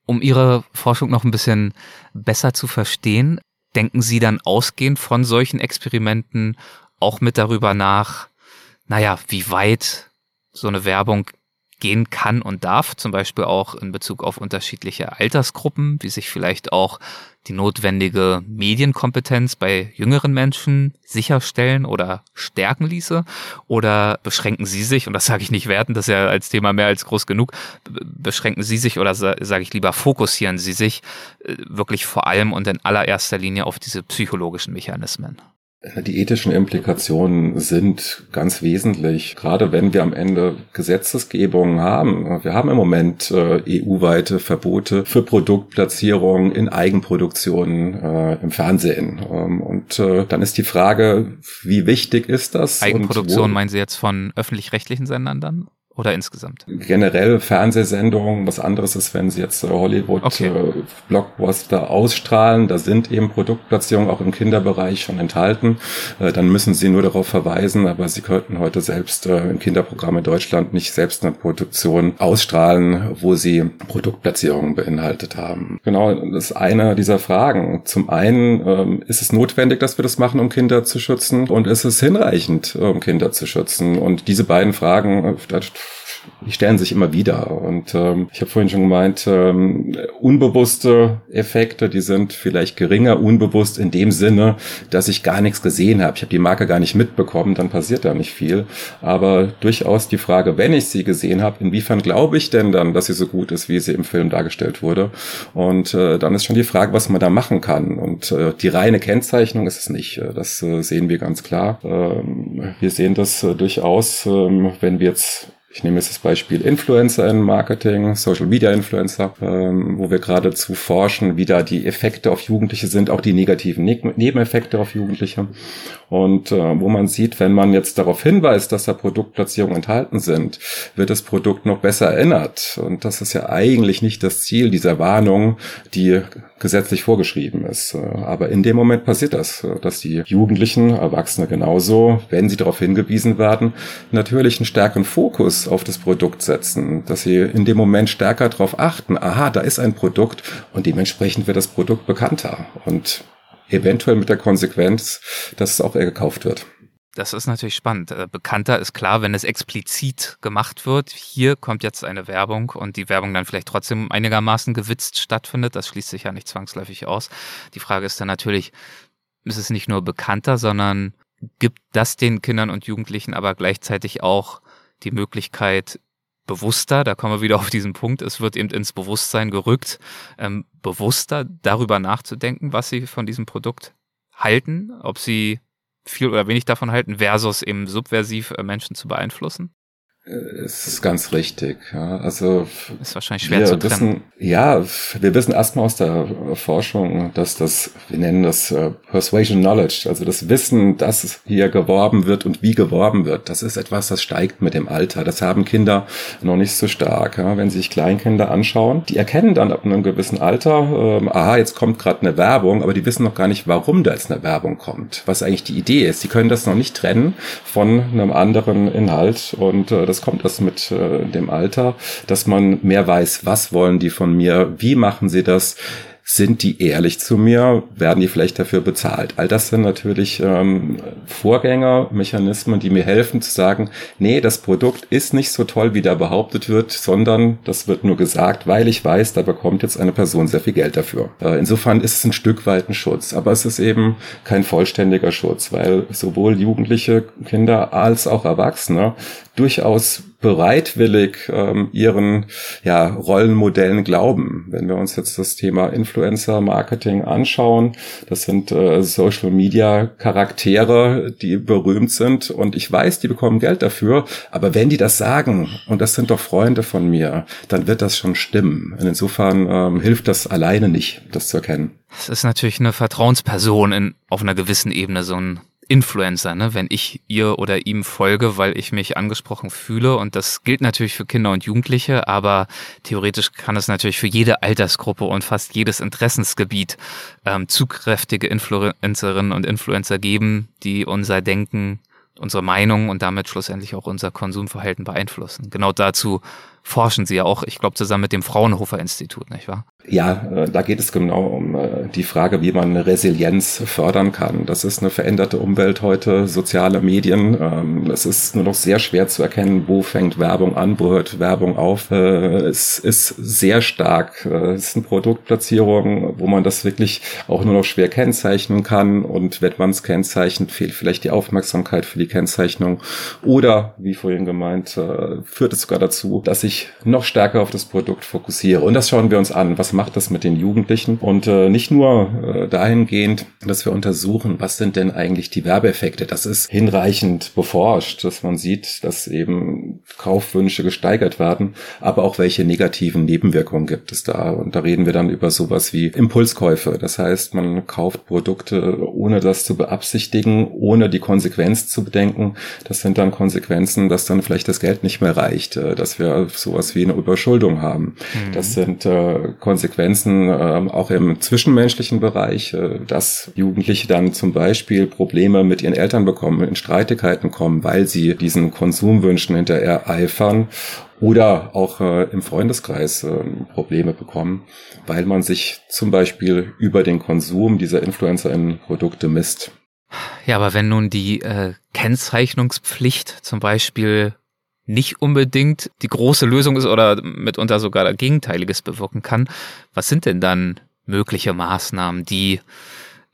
[0.06, 1.72] Um Ihre Forschung noch ein bisschen
[2.12, 3.40] besser zu verstehen,
[3.74, 6.58] denken Sie dann ausgehend von solchen Experimenten
[7.00, 8.28] auch mit darüber nach,
[8.86, 10.10] naja, wie weit
[10.52, 11.30] so eine Werbung
[11.80, 16.72] gehen kann und darf, zum Beispiel auch in Bezug auf unterschiedliche Altersgruppen, wie sich vielleicht
[16.72, 17.00] auch
[17.46, 23.24] die notwendige Medienkompetenz bei jüngeren Menschen sicherstellen oder stärken ließe?
[23.66, 26.72] Oder beschränken Sie sich, und das sage ich nicht werten, das ist ja als Thema
[26.72, 27.52] mehr als groß genug,
[27.84, 31.02] beschränken Sie sich oder sage ich lieber, fokussieren Sie sich
[31.44, 35.40] äh, wirklich vor allem und in allererster Linie auf diese psychologischen Mechanismen?
[36.06, 42.42] Die ethischen Implikationen sind ganz wesentlich, gerade wenn wir am Ende Gesetzesgebungen haben.
[42.42, 49.20] Wir haben im Moment äh, EU-weite Verbote für Produktplatzierung in Eigenproduktionen äh, im Fernsehen.
[49.30, 52.82] Ähm, und äh, dann ist die Frage, wie wichtig ist das?
[52.82, 55.68] Eigenproduktion meinen Sie jetzt von öffentlich-rechtlichen Sendern dann?
[55.96, 56.66] Oder insgesamt?
[56.66, 60.48] Generell Fernsehsendungen, was anderes ist, wenn sie jetzt äh, Hollywood okay.
[60.48, 60.72] äh,
[61.08, 65.76] Blockbuster ausstrahlen, da sind eben Produktplatzierungen auch im Kinderbereich schon enthalten.
[66.18, 70.18] Äh, dann müssen sie nur darauf verweisen, aber sie könnten heute selbst äh, im Kinderprogramm
[70.18, 75.78] in Deutschland nicht selbst eine Produktion ausstrahlen, wo sie Produktplatzierungen beinhaltet haben.
[75.84, 77.82] Genau, das ist eine dieser Fragen.
[77.84, 81.68] Zum einen ähm, ist es notwendig, dass wir das machen, um Kinder zu schützen und
[81.68, 83.96] ist es hinreichend, um Kinder zu schützen?
[83.96, 85.36] Und diese beiden Fragen,
[86.46, 87.50] die stellen sich immer wieder.
[87.50, 93.78] Und ähm, ich habe vorhin schon gemeint, ähm, unbewusste Effekte, die sind vielleicht geringer, unbewusst
[93.78, 94.56] in dem Sinne,
[94.90, 96.16] dass ich gar nichts gesehen habe.
[96.16, 98.66] Ich habe die Marke gar nicht mitbekommen, dann passiert da nicht viel.
[99.00, 103.06] Aber durchaus die Frage, wenn ich sie gesehen habe, inwiefern glaube ich denn dann, dass
[103.06, 105.10] sie so gut ist, wie sie im Film dargestellt wurde?
[105.54, 107.98] Und äh, dann ist schon die Frage, was man da machen kann.
[107.98, 110.18] Und äh, die reine Kennzeichnung ist es nicht.
[110.18, 111.78] Äh, das äh, sehen wir ganz klar.
[111.82, 116.60] Ähm, wir sehen das äh, durchaus, ähm, wenn wir jetzt ich nehme jetzt das Beispiel
[116.60, 122.30] Influencer in Marketing, Social Media Influencer, ähm, wo wir geradezu forschen, wie da die Effekte
[122.30, 125.48] auf Jugendliche sind, auch die negativen ne Nebeneffekte auf Jugendliche.
[126.08, 130.60] Und äh, wo man sieht, wenn man jetzt darauf hinweist, dass da Produktplatzierungen enthalten sind,
[130.94, 132.78] wird das Produkt noch besser erinnert.
[132.80, 135.56] Und das ist ja eigentlich nicht das Ziel dieser Warnung,
[135.92, 136.20] die
[136.60, 137.96] gesetzlich vorgeschrieben ist.
[137.96, 143.38] Aber in dem Moment passiert das, dass die Jugendlichen, Erwachsene genauso, wenn sie darauf hingewiesen
[143.38, 143.72] werden,
[144.12, 148.78] natürlich einen stärkeren Fokus auf das Produkt setzen, dass sie in dem Moment stärker darauf
[148.78, 153.24] achten, aha, da ist ein Produkt und dementsprechend wird das Produkt bekannter und
[153.68, 155.20] eventuell mit der Konsequenz,
[155.56, 156.66] dass es auch eher gekauft wird.
[157.14, 158.10] Das ist natürlich spannend.
[158.10, 161.10] Äh, bekannter ist klar, wenn es explizit gemacht wird.
[161.10, 165.76] Hier kommt jetzt eine Werbung und die Werbung dann vielleicht trotzdem einigermaßen gewitzt stattfindet.
[165.76, 167.30] Das schließt sich ja nicht zwangsläufig aus.
[167.74, 168.72] Die Frage ist dann natürlich,
[169.44, 171.14] ist es nicht nur bekannter, sondern
[171.58, 174.60] gibt das den Kindern und Jugendlichen aber gleichzeitig auch
[175.02, 176.00] die Möglichkeit,
[176.46, 179.98] bewusster, da kommen wir wieder auf diesen Punkt, es wird eben ins Bewusstsein gerückt,
[180.38, 183.94] ähm, bewusster darüber nachzudenken, was sie von diesem Produkt
[184.32, 185.60] halten, ob sie
[186.06, 189.73] viel oder wenig davon halten, versus eben subversiv äh, Menschen zu beeinflussen?
[190.26, 191.76] Es ist ganz richtig.
[191.92, 192.16] Ja.
[192.16, 192.66] Also
[193.02, 193.92] ist wahrscheinlich schwer zu trennen.
[193.92, 194.82] Wissen, ja,
[195.20, 200.24] wir wissen erstmal aus der Forschung, dass das, wir nennen das uh, Persuasion Knowledge, also
[200.24, 204.62] das Wissen, dass hier geworben wird und wie geworben wird, das ist etwas, das steigt
[204.62, 205.24] mit dem Alter.
[205.24, 206.06] Das haben Kinder
[206.40, 207.36] noch nicht so stark.
[207.36, 207.58] Ja.
[207.58, 211.74] Wenn Sie sich Kleinkinder anschauen, die erkennen dann ab einem gewissen Alter, ähm, aha, jetzt
[211.74, 214.78] kommt gerade eine Werbung, aber die wissen noch gar nicht, warum da jetzt eine Werbung
[214.78, 216.22] kommt, was eigentlich die Idee ist.
[216.22, 220.60] Sie können das noch nicht trennen von einem anderen Inhalt und äh, das kommt erst
[220.60, 221.96] mit äh, dem Alter,
[222.28, 225.76] dass man mehr weiß, was wollen die von mir, wie machen sie das,
[226.26, 227.82] sind die ehrlich zu mir?
[227.94, 229.34] Werden die vielleicht dafür bezahlt?
[229.36, 235.34] All das sind natürlich ähm, Vorgänger, die mir helfen zu sagen, nee, das Produkt ist
[235.34, 239.34] nicht so toll, wie da behauptet wird, sondern das wird nur gesagt, weil ich weiß,
[239.34, 241.28] da bekommt jetzt eine Person sehr viel Geld dafür.
[241.42, 245.30] Äh, insofern ist es ein Stück weit ein Schutz, aber es ist eben kein vollständiger
[245.30, 249.14] Schutz, weil sowohl Jugendliche, Kinder als auch Erwachsene
[249.56, 252.44] durchaus bereitwillig ähm, ihren
[252.82, 254.66] ja, Rollenmodellen glauben.
[254.68, 257.96] Wenn wir uns jetzt das Thema Influencer Marketing anschauen,
[258.28, 263.80] das sind äh, Social Media Charaktere, die berühmt sind und ich weiß, die bekommen Geld
[263.80, 268.02] dafür, aber wenn die das sagen und das sind doch Freunde von mir, dann wird
[268.02, 268.94] das schon stimmen.
[269.00, 271.92] Und insofern ähm, hilft das alleine nicht, das zu erkennen.
[272.18, 276.74] Es ist natürlich eine Vertrauensperson in, auf einer gewissen Ebene, so ein Influencer, ne?
[276.74, 280.16] wenn ich ihr oder ihm folge, weil ich mich angesprochen fühle.
[280.16, 282.66] Und das gilt natürlich für Kinder und Jugendliche, aber
[283.02, 286.96] theoretisch kann es natürlich für jede Altersgruppe und fast jedes Interessensgebiet
[287.44, 292.00] ähm, zugkräftige Influencerinnen und Influencer geben, die unser Denken,
[292.38, 295.70] unsere Meinung und damit schlussendlich auch unser Konsumverhalten beeinflussen.
[295.70, 296.40] Genau dazu
[296.84, 299.86] forschen Sie ja auch, ich glaube, zusammen mit dem Fraunhofer Institut, nicht wahr?
[300.06, 304.66] Ja, äh, da geht es genau um äh, die Frage, wie man Resilienz fördern kann.
[304.66, 307.56] Das ist eine veränderte Umwelt heute, soziale Medien.
[307.58, 311.38] Ähm, es ist nur noch sehr schwer zu erkennen, wo fängt Werbung an, wo hört
[311.38, 312.10] Werbung auf.
[312.10, 312.16] Äh,
[312.66, 314.44] es ist sehr stark.
[314.44, 319.24] Es ist eine Produktplatzierung, wo man das wirklich auch nur noch schwer kennzeichnen kann.
[319.24, 323.00] Und wenn man es kennzeichnet, fehlt vielleicht die Aufmerksamkeit für die Kennzeichnung.
[323.42, 325.00] Oder, wie vorhin gemeint,
[325.44, 328.80] führt es sogar dazu, dass ich ich noch stärker auf das Produkt fokussiere.
[328.80, 329.78] Und das schauen wir uns an.
[329.78, 331.18] Was macht das mit den Jugendlichen?
[331.20, 336.26] Und äh, nicht nur äh, dahingehend, dass wir untersuchen, was sind denn eigentlich die Werbeeffekte?
[336.26, 342.64] Das ist hinreichend beforscht, dass man sieht, dass eben Kaufwünsche gesteigert werden, aber auch welche
[342.64, 344.50] negativen Nebenwirkungen gibt es da.
[344.50, 346.98] Und da reden wir dann über sowas wie Impulskäufe.
[347.00, 352.54] Das heißt, man kauft Produkte, ohne das zu beabsichtigen, ohne die Konsequenz zu bedenken.
[352.84, 356.48] Das sind dann Konsequenzen, dass dann vielleicht das Geld nicht mehr reicht, äh, dass wir
[356.64, 358.16] sowas wie eine Überschuldung haben.
[358.34, 358.52] Mhm.
[358.52, 365.06] Das sind äh, Konsequenzen äh, auch im zwischenmenschlichen Bereich, äh, dass Jugendliche dann zum Beispiel
[365.06, 370.68] Probleme mit ihren Eltern bekommen, in Streitigkeiten kommen, weil sie diesen Konsumwünschen hinterher eifern
[371.20, 374.64] oder auch äh, im Freundeskreis äh, Probleme bekommen,
[375.06, 379.72] weil man sich zum Beispiel über den Konsum dieser Influencer-Produkte misst.
[380.46, 384.34] Ja, aber wenn nun die äh, Kennzeichnungspflicht zum Beispiel
[384.86, 389.48] nicht unbedingt die große Lösung ist oder mitunter sogar Gegenteiliges bewirken kann.
[389.94, 392.60] Was sind denn dann mögliche Maßnahmen, die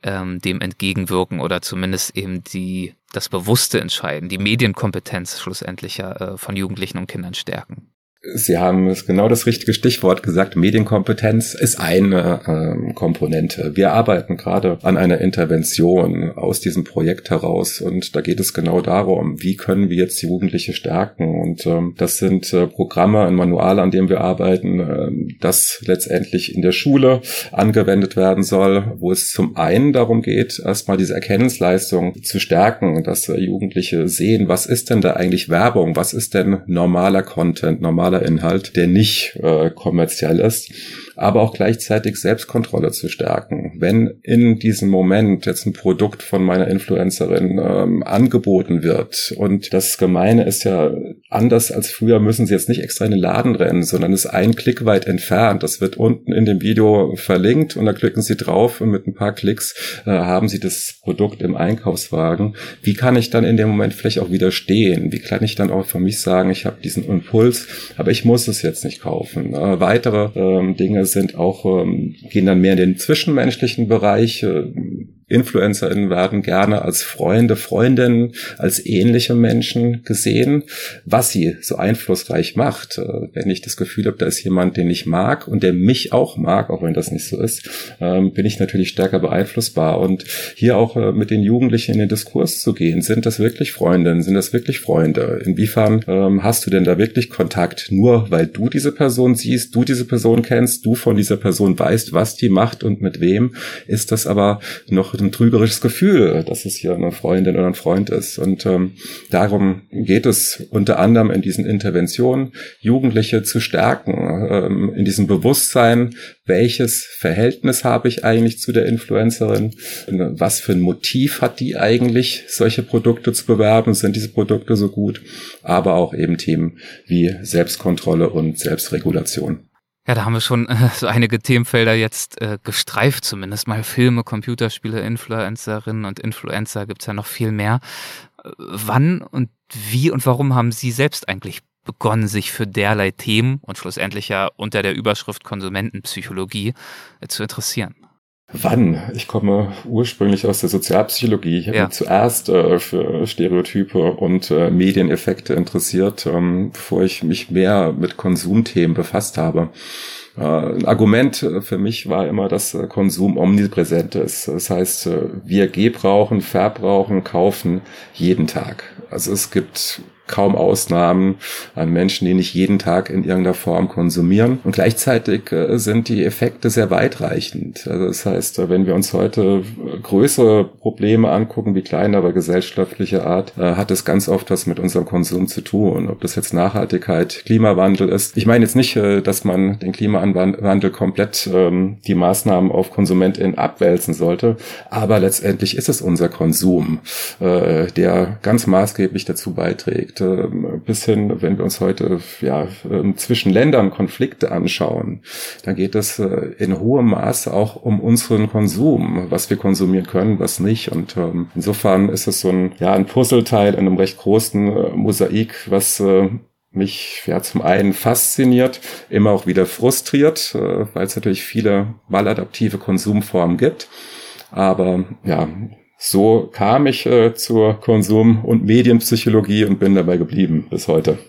[0.03, 6.37] ähm, dem entgegenwirken oder zumindest eben die das bewusste Entscheiden, die Medienkompetenz schlussendlich ja, äh,
[6.37, 7.90] von Jugendlichen und Kindern stärken?
[8.23, 10.55] Sie haben es genau das richtige Stichwort gesagt.
[10.55, 13.71] Medienkompetenz ist eine ähm, Komponente.
[13.75, 18.81] Wir arbeiten gerade an einer Intervention aus diesem Projekt heraus und da geht es genau
[18.81, 21.41] darum, wie können wir jetzt Jugendliche stärken.
[21.41, 26.55] Und ähm, das sind äh, Programme, ein Manual, an dem wir arbeiten, äh, das letztendlich
[26.55, 32.21] in der Schule angewendet werden soll, wo es zum einen darum geht, erstmal diese Erkennungsleistung
[32.21, 36.59] zu stärken, dass äh, Jugendliche sehen, was ist denn da eigentlich Werbung, was ist denn
[36.67, 40.71] normaler Content, normaler digitaler Inhalt, der nicht äh, kommerziell ist
[41.21, 43.73] aber auch gleichzeitig Selbstkontrolle zu stärken.
[43.77, 49.97] Wenn in diesem Moment jetzt ein Produkt von meiner Influencerin ähm, angeboten wird und das
[49.97, 50.91] Gemeine ist ja
[51.29, 54.55] anders als früher, müssen sie jetzt nicht extra in den Laden rennen, sondern ist ein
[54.55, 55.61] Klick weit entfernt.
[55.61, 59.13] Das wird unten in dem Video verlinkt und da klicken sie drauf und mit ein
[59.13, 62.55] paar Klicks äh, haben sie das Produkt im Einkaufswagen.
[62.81, 65.11] Wie kann ich dann in dem Moment vielleicht auch widerstehen?
[65.11, 68.47] Wie kann ich dann auch für mich sagen, ich habe diesen Impuls, aber ich muss
[68.47, 69.53] es jetzt nicht kaufen?
[69.53, 74.43] Äh, weitere ähm, Dinge sind auch, ähm, gehen dann mehr in den zwischenmenschlichen Bereich.
[74.43, 74.71] Äh,
[75.31, 80.63] InfluencerInnen werden gerne als Freunde, Freundinnen, als ähnliche Menschen gesehen,
[81.05, 82.97] was sie so einflussreich macht.
[82.97, 86.13] Äh, wenn ich das Gefühl habe, da ist jemand, den ich mag und der mich
[86.13, 89.99] auch mag, auch wenn das nicht so ist, ähm, bin ich natürlich stärker beeinflussbar.
[89.99, 93.71] Und hier auch äh, mit den Jugendlichen in den Diskurs zu gehen, sind das wirklich
[93.71, 95.41] Freundinnen, sind das wirklich Freunde?
[95.45, 97.87] Inwiefern ähm, hast du denn da wirklich Kontakt?
[97.91, 102.13] Nur weil du diese Person siehst, du diese Person kennst, du von dieser Person weißt,
[102.13, 103.55] was die macht und mit wem,
[103.87, 108.09] ist das aber noch ein trügerisches Gefühl, dass es hier eine Freundin oder ein Freund
[108.09, 108.37] ist.
[108.37, 108.93] Und ähm,
[109.29, 114.13] darum geht es unter anderem in diesen Interventionen, Jugendliche zu stärken,
[114.49, 119.73] ähm, in diesem Bewusstsein, welches Verhältnis habe ich eigentlich zu der Influencerin,
[120.07, 124.89] was für ein Motiv hat die eigentlich, solche Produkte zu bewerben, sind diese Produkte so
[124.89, 125.21] gut,
[125.61, 129.70] aber auch eben Themen wie Selbstkontrolle und Selbstregulation.
[130.11, 134.25] Ja, da haben wir schon äh, so einige Themenfelder jetzt äh, gestreift, zumindest mal Filme,
[134.25, 137.79] Computerspiele, Influencerinnen und Influencer gibt's ja noch viel mehr.
[138.43, 143.59] Äh, wann und wie und warum haben Sie selbst eigentlich begonnen, sich für derlei Themen
[143.61, 146.73] und schlussendlich ja unter der Überschrift Konsumentenpsychologie
[147.21, 147.95] äh, zu interessieren?
[148.53, 149.01] Wann?
[149.13, 151.59] Ich komme ursprünglich aus der Sozialpsychologie.
[151.59, 151.85] Ich habe ja.
[151.85, 158.17] mich zuerst äh, für Stereotype und äh, Medieneffekte interessiert, ähm, bevor ich mich mehr mit
[158.17, 159.69] Konsumthemen befasst habe.
[160.37, 164.47] Äh, ein Argument für mich war immer, dass äh, Konsum omnipräsent ist.
[164.47, 167.81] Das heißt, äh, wir gebrauchen, verbrauchen, kaufen
[168.13, 168.83] jeden Tag.
[169.09, 171.35] Also es gibt kaum Ausnahmen
[171.75, 174.59] an Menschen, die nicht jeden Tag in irgendeiner Form konsumieren.
[174.63, 177.87] Und gleichzeitig äh, sind die Effekte sehr weitreichend.
[177.87, 182.31] Also das heißt, äh, wenn wir uns heute äh, größere Probleme angucken, wie kleine, aber
[182.33, 186.09] gesellschaftliche Art, hat es ganz oft was mit unserem Konsum zu tun.
[186.09, 188.37] Ob das jetzt Nachhaltigkeit, Klimawandel ist.
[188.37, 194.13] Ich meine jetzt nicht, dass man den Klimawandel komplett ähm, die Maßnahmen auf KonsumentInnen abwälzen
[194.13, 194.55] sollte,
[194.89, 196.99] aber letztendlich ist es unser Konsum,
[197.39, 203.53] der ganz maßgeblich dazu beiträgt, ähm, bis hin, wenn wir uns heute ja ähm, zwischen
[203.53, 205.21] Ländern Konflikte anschauen,
[205.63, 210.39] dann geht es äh, in hohem Maße auch um unseren Konsum, was wir konsumieren können,
[210.39, 210.91] was nicht.
[210.91, 214.89] Und ähm, insofern ist es so ein ja ein Puzzleteil in einem recht großen äh,
[214.89, 216.29] Mosaik, was äh,
[216.71, 223.57] mich ja zum einen fasziniert, immer auch wieder frustriert, weil es natürlich viele maladaptive Konsumformen
[223.57, 223.89] gibt.
[224.51, 225.49] Aber ja,
[226.03, 231.19] so kam ich äh, zur Konsum- und Medienpsychologie und bin dabei geblieben bis heute.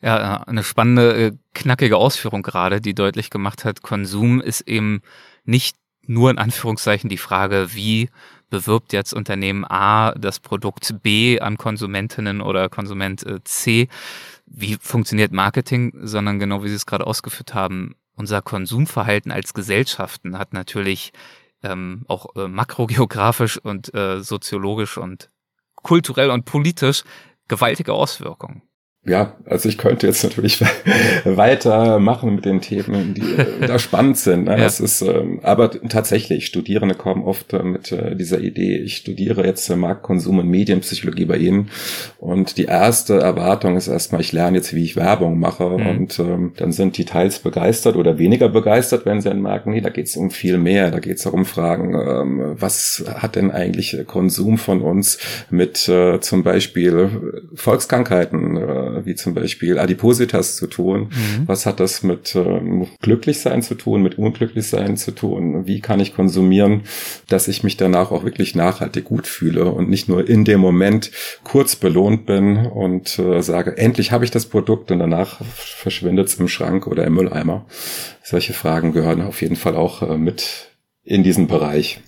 [0.00, 5.02] Ja, eine spannende, äh, knackige Ausführung gerade, die deutlich gemacht hat, Konsum ist eben
[5.44, 8.08] nicht nur in Anführungszeichen die Frage, wie
[8.48, 13.88] bewirbt jetzt Unternehmen A das Produkt B an Konsumentinnen oder Konsument äh, C,
[14.46, 20.38] wie funktioniert Marketing, sondern genau wie Sie es gerade ausgeführt haben, unser Konsumverhalten als Gesellschaften
[20.38, 21.12] hat natürlich
[21.64, 25.30] ähm, auch äh, makrogeografisch und äh, soziologisch und
[25.74, 27.02] kulturell und politisch
[27.48, 28.62] gewaltige Auswirkungen
[29.06, 30.62] ja, also ich könnte jetzt natürlich
[31.24, 34.44] weitermachen mit den Themen, die äh, da spannend sind.
[34.44, 34.52] Ne?
[34.52, 34.56] Ja.
[34.56, 39.44] Das ist, ähm, aber tatsächlich, Studierende kommen oft äh, mit äh, dieser Idee, ich studiere
[39.44, 41.68] jetzt äh, Marktkonsum und Medienpsychologie bei Ihnen.
[42.18, 45.68] Und die erste Erwartung ist erstmal, ich lerne jetzt, wie ich Werbung mache.
[45.68, 45.86] Mhm.
[45.86, 49.82] Und ähm, dann sind die teils begeistert oder weniger begeistert, wenn sie dann merken, nee,
[49.82, 50.90] da geht es um viel mehr.
[50.90, 55.18] Da geht es um Fragen, ähm, was hat denn eigentlich Konsum von uns
[55.50, 58.56] mit äh, zum Beispiel Volkskrankheiten?
[58.56, 61.10] Äh, wie zum Beispiel Adipositas zu tun?
[61.10, 61.46] Mhm.
[61.46, 65.66] Was hat das mit ähm, Glücklichsein zu tun, mit Unglücklichsein zu tun?
[65.66, 66.82] Wie kann ich konsumieren,
[67.28, 71.10] dass ich mich danach auch wirklich nachhaltig gut fühle und nicht nur in dem Moment
[71.42, 76.34] kurz belohnt bin und äh, sage, endlich habe ich das Produkt und danach verschwindet es
[76.34, 77.66] im Schrank oder im Mülleimer.
[78.22, 80.70] Solche Fragen gehören auf jeden Fall auch äh, mit
[81.04, 82.00] in diesen Bereich.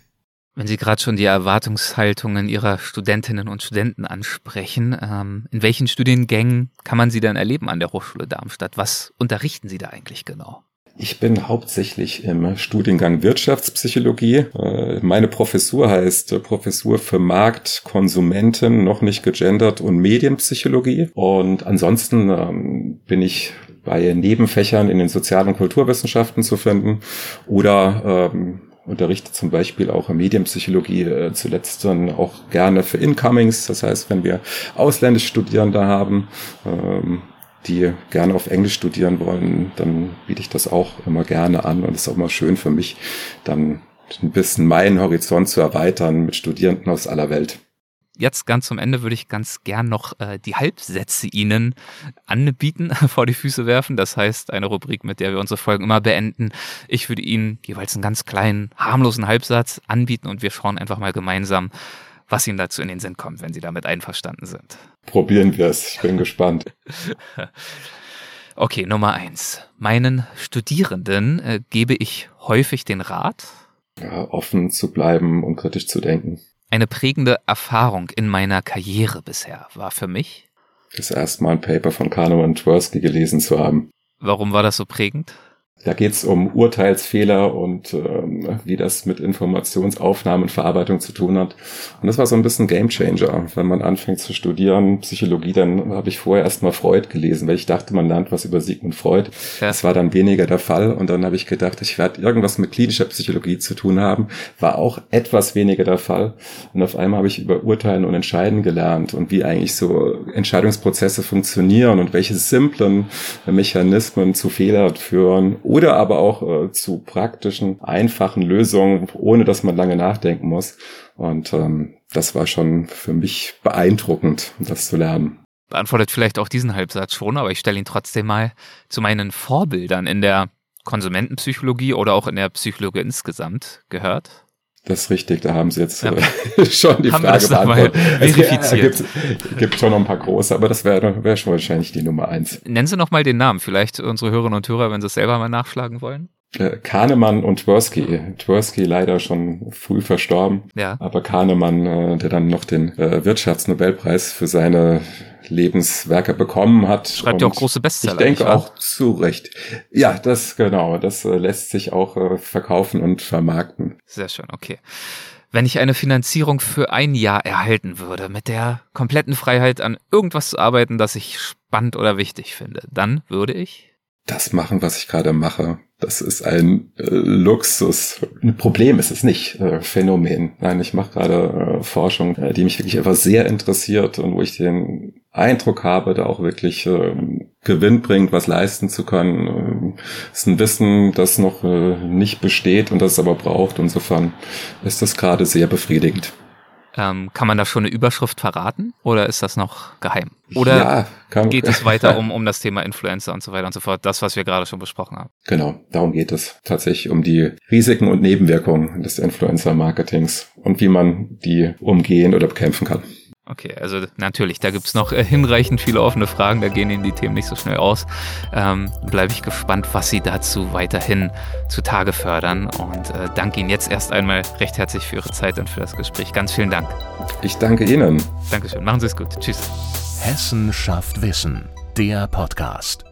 [0.58, 6.70] Wenn Sie gerade schon die Erwartungshaltungen Ihrer Studentinnen und Studenten ansprechen, ähm, in welchen Studiengängen
[6.82, 8.78] kann man Sie dann erleben an der Hochschule Darmstadt?
[8.78, 10.62] Was unterrichten Sie da eigentlich genau?
[10.96, 14.46] Ich bin hauptsächlich im Studiengang Wirtschaftspsychologie.
[14.58, 21.10] Äh, meine Professur heißt Professur für Markt, Konsumenten, noch nicht gegendert und Medienpsychologie.
[21.12, 23.52] Und ansonsten ähm, bin ich
[23.84, 27.00] bei Nebenfächern in den Sozial- und Kulturwissenschaften zu finden
[27.46, 33.66] oder ähm, unterrichte zum Beispiel auch Medienpsychologie äh, zuletzt dann auch gerne für Incomings.
[33.66, 34.40] Das heißt, wenn wir
[34.76, 36.28] ausländische Studierende haben,
[36.64, 37.22] ähm,
[37.66, 41.94] die gerne auf Englisch studieren wollen, dann biete ich das auch immer gerne an und
[41.94, 42.96] ist auch immer schön für mich,
[43.42, 43.80] dann
[44.22, 47.58] ein bisschen meinen Horizont zu erweitern mit Studierenden aus aller Welt
[48.18, 51.74] jetzt ganz zum Ende würde ich ganz gern noch äh, die Halbsätze Ihnen
[52.26, 53.96] anbieten, vor die Füße werfen.
[53.96, 56.50] Das heißt, eine Rubrik, mit der wir unsere Folgen immer beenden.
[56.88, 61.12] Ich würde Ihnen jeweils einen ganz kleinen, harmlosen Halbsatz anbieten und wir schauen einfach mal
[61.12, 61.70] gemeinsam,
[62.28, 64.78] was Ihnen dazu in den Sinn kommt, wenn Sie damit einverstanden sind.
[65.06, 65.94] Probieren wir es.
[65.94, 66.64] Ich bin gespannt.
[68.58, 69.60] Okay, Nummer eins.
[69.78, 73.48] Meinen Studierenden äh, gebe ich häufig den Rat,
[74.00, 76.40] ja, offen zu bleiben und kritisch zu denken.
[76.70, 80.48] Eine prägende Erfahrung in meiner Karriere bisher war für mich,
[80.96, 83.90] das erste Mal ein Paper von Kahneman und Tversky gelesen zu haben.
[84.18, 85.34] Warum war das so prägend?
[85.86, 91.38] Da geht es um Urteilsfehler und ähm, wie das mit Informationsaufnahme und Verarbeitung zu tun
[91.38, 91.54] hat.
[92.02, 93.46] Und das war so ein bisschen Gamechanger.
[93.54, 97.66] Wenn man anfängt zu studieren, Psychologie, dann habe ich vorher erstmal Freud gelesen, weil ich
[97.66, 99.30] dachte, man lernt was über Sigmund Freud.
[99.60, 99.68] Ja.
[99.68, 100.92] Das war dann weniger der Fall.
[100.92, 104.26] Und dann habe ich gedacht, ich werde irgendwas mit klinischer Psychologie zu tun haben.
[104.58, 106.34] War auch etwas weniger der Fall.
[106.74, 111.22] Und auf einmal habe ich über Urteilen und Entscheiden gelernt und wie eigentlich so Entscheidungsprozesse
[111.22, 113.04] funktionieren und welche simplen
[113.46, 119.76] Mechanismen zu Fehlern führen oder aber auch äh, zu praktischen, einfachen Lösungen, ohne dass man
[119.76, 120.78] lange nachdenken muss.
[121.16, 125.44] Und ähm, das war schon für mich beeindruckend, das zu lernen.
[125.68, 128.52] Beantwortet vielleicht auch diesen Halbsatz schon, aber ich stelle ihn trotzdem mal
[128.88, 130.48] zu meinen Vorbildern in der
[130.84, 134.45] Konsumentenpsychologie oder auch in der Psychologie insgesamt gehört.
[134.86, 136.12] Das ist richtig, da haben Sie jetzt ja.
[136.12, 137.94] Äh, schon die haben Frage beantwortet.
[138.20, 138.34] Es
[138.70, 139.04] gibt,
[139.58, 142.62] gibt, schon noch ein paar große, aber das wäre wär schon wahrscheinlich die Nummer eins.
[142.64, 145.38] Nennen Sie noch mal den Namen, vielleicht unsere Hörerinnen und Hörer, wenn Sie es selber
[145.38, 146.28] mal nachschlagen wollen.
[146.56, 148.20] Äh, Kahnemann und Tversky.
[148.38, 150.62] Tversky leider schon früh verstorben.
[150.76, 150.96] Ja.
[151.00, 155.00] Aber Kahnemann, äh, der dann noch den Wirtschaftsnobelpreis für seine
[155.50, 157.08] Lebenswerke bekommen hat.
[157.08, 158.14] Schreibt ja auch große Bestseller.
[158.14, 159.50] Ich denke auch zu Recht.
[159.90, 163.98] Ja, das genau, das äh, lässt sich auch äh, verkaufen und vermarkten.
[164.04, 164.78] Sehr schön, okay.
[165.52, 170.50] Wenn ich eine Finanzierung für ein Jahr erhalten würde, mit der kompletten Freiheit an irgendwas
[170.50, 175.08] zu arbeiten, das ich spannend oder wichtig finde, dann würde ich das machen, was ich
[175.08, 175.78] gerade mache.
[175.98, 178.20] Das ist ein äh, Luxus.
[178.42, 180.52] Ein Problem ist es nicht, äh, Phänomen.
[180.60, 184.42] Nein, ich mache gerade äh, Forschung, äh, die mich wirklich einfach sehr interessiert und wo
[184.42, 187.14] ich den Eindruck habe, da auch wirklich äh,
[187.62, 189.94] Gewinn bringt, was leisten zu können.
[190.32, 193.78] Es ist ein Wissen, das noch äh, nicht besteht und das es aber braucht.
[193.78, 194.32] Insofern
[194.84, 196.32] ist das gerade sehr befriedigend.
[196.98, 200.30] Ähm, kann man da schon eine Überschrift verraten oder ist das noch geheim?
[200.54, 203.74] Oder ja, kann, geht es weiter um, um das Thema Influencer und so weiter und
[203.74, 205.28] so fort, das, was wir gerade schon besprochen haben?
[205.46, 211.38] Genau, darum geht es tatsächlich um die Risiken und Nebenwirkungen des Influencer-Marketings und wie man
[211.44, 213.02] die umgehen oder bekämpfen kann.
[213.48, 217.12] Okay, also natürlich, da gibt's noch äh, hinreichend viele offene Fragen, da gehen Ihnen die
[217.12, 218.06] Themen nicht so schnell aus.
[218.52, 221.30] Ähm, Bleibe ich gespannt, was Sie dazu weiterhin
[221.68, 225.70] zutage fördern und äh, danke Ihnen jetzt erst einmal recht herzlich für Ihre Zeit und
[225.70, 226.32] für das Gespräch.
[226.32, 226.88] Ganz vielen Dank.
[227.42, 228.20] Ich danke Ihnen.
[228.50, 229.28] Dankeschön, machen Sie es gut.
[229.38, 229.70] Tschüss.
[230.20, 233.05] Hessen schafft Wissen, der Podcast.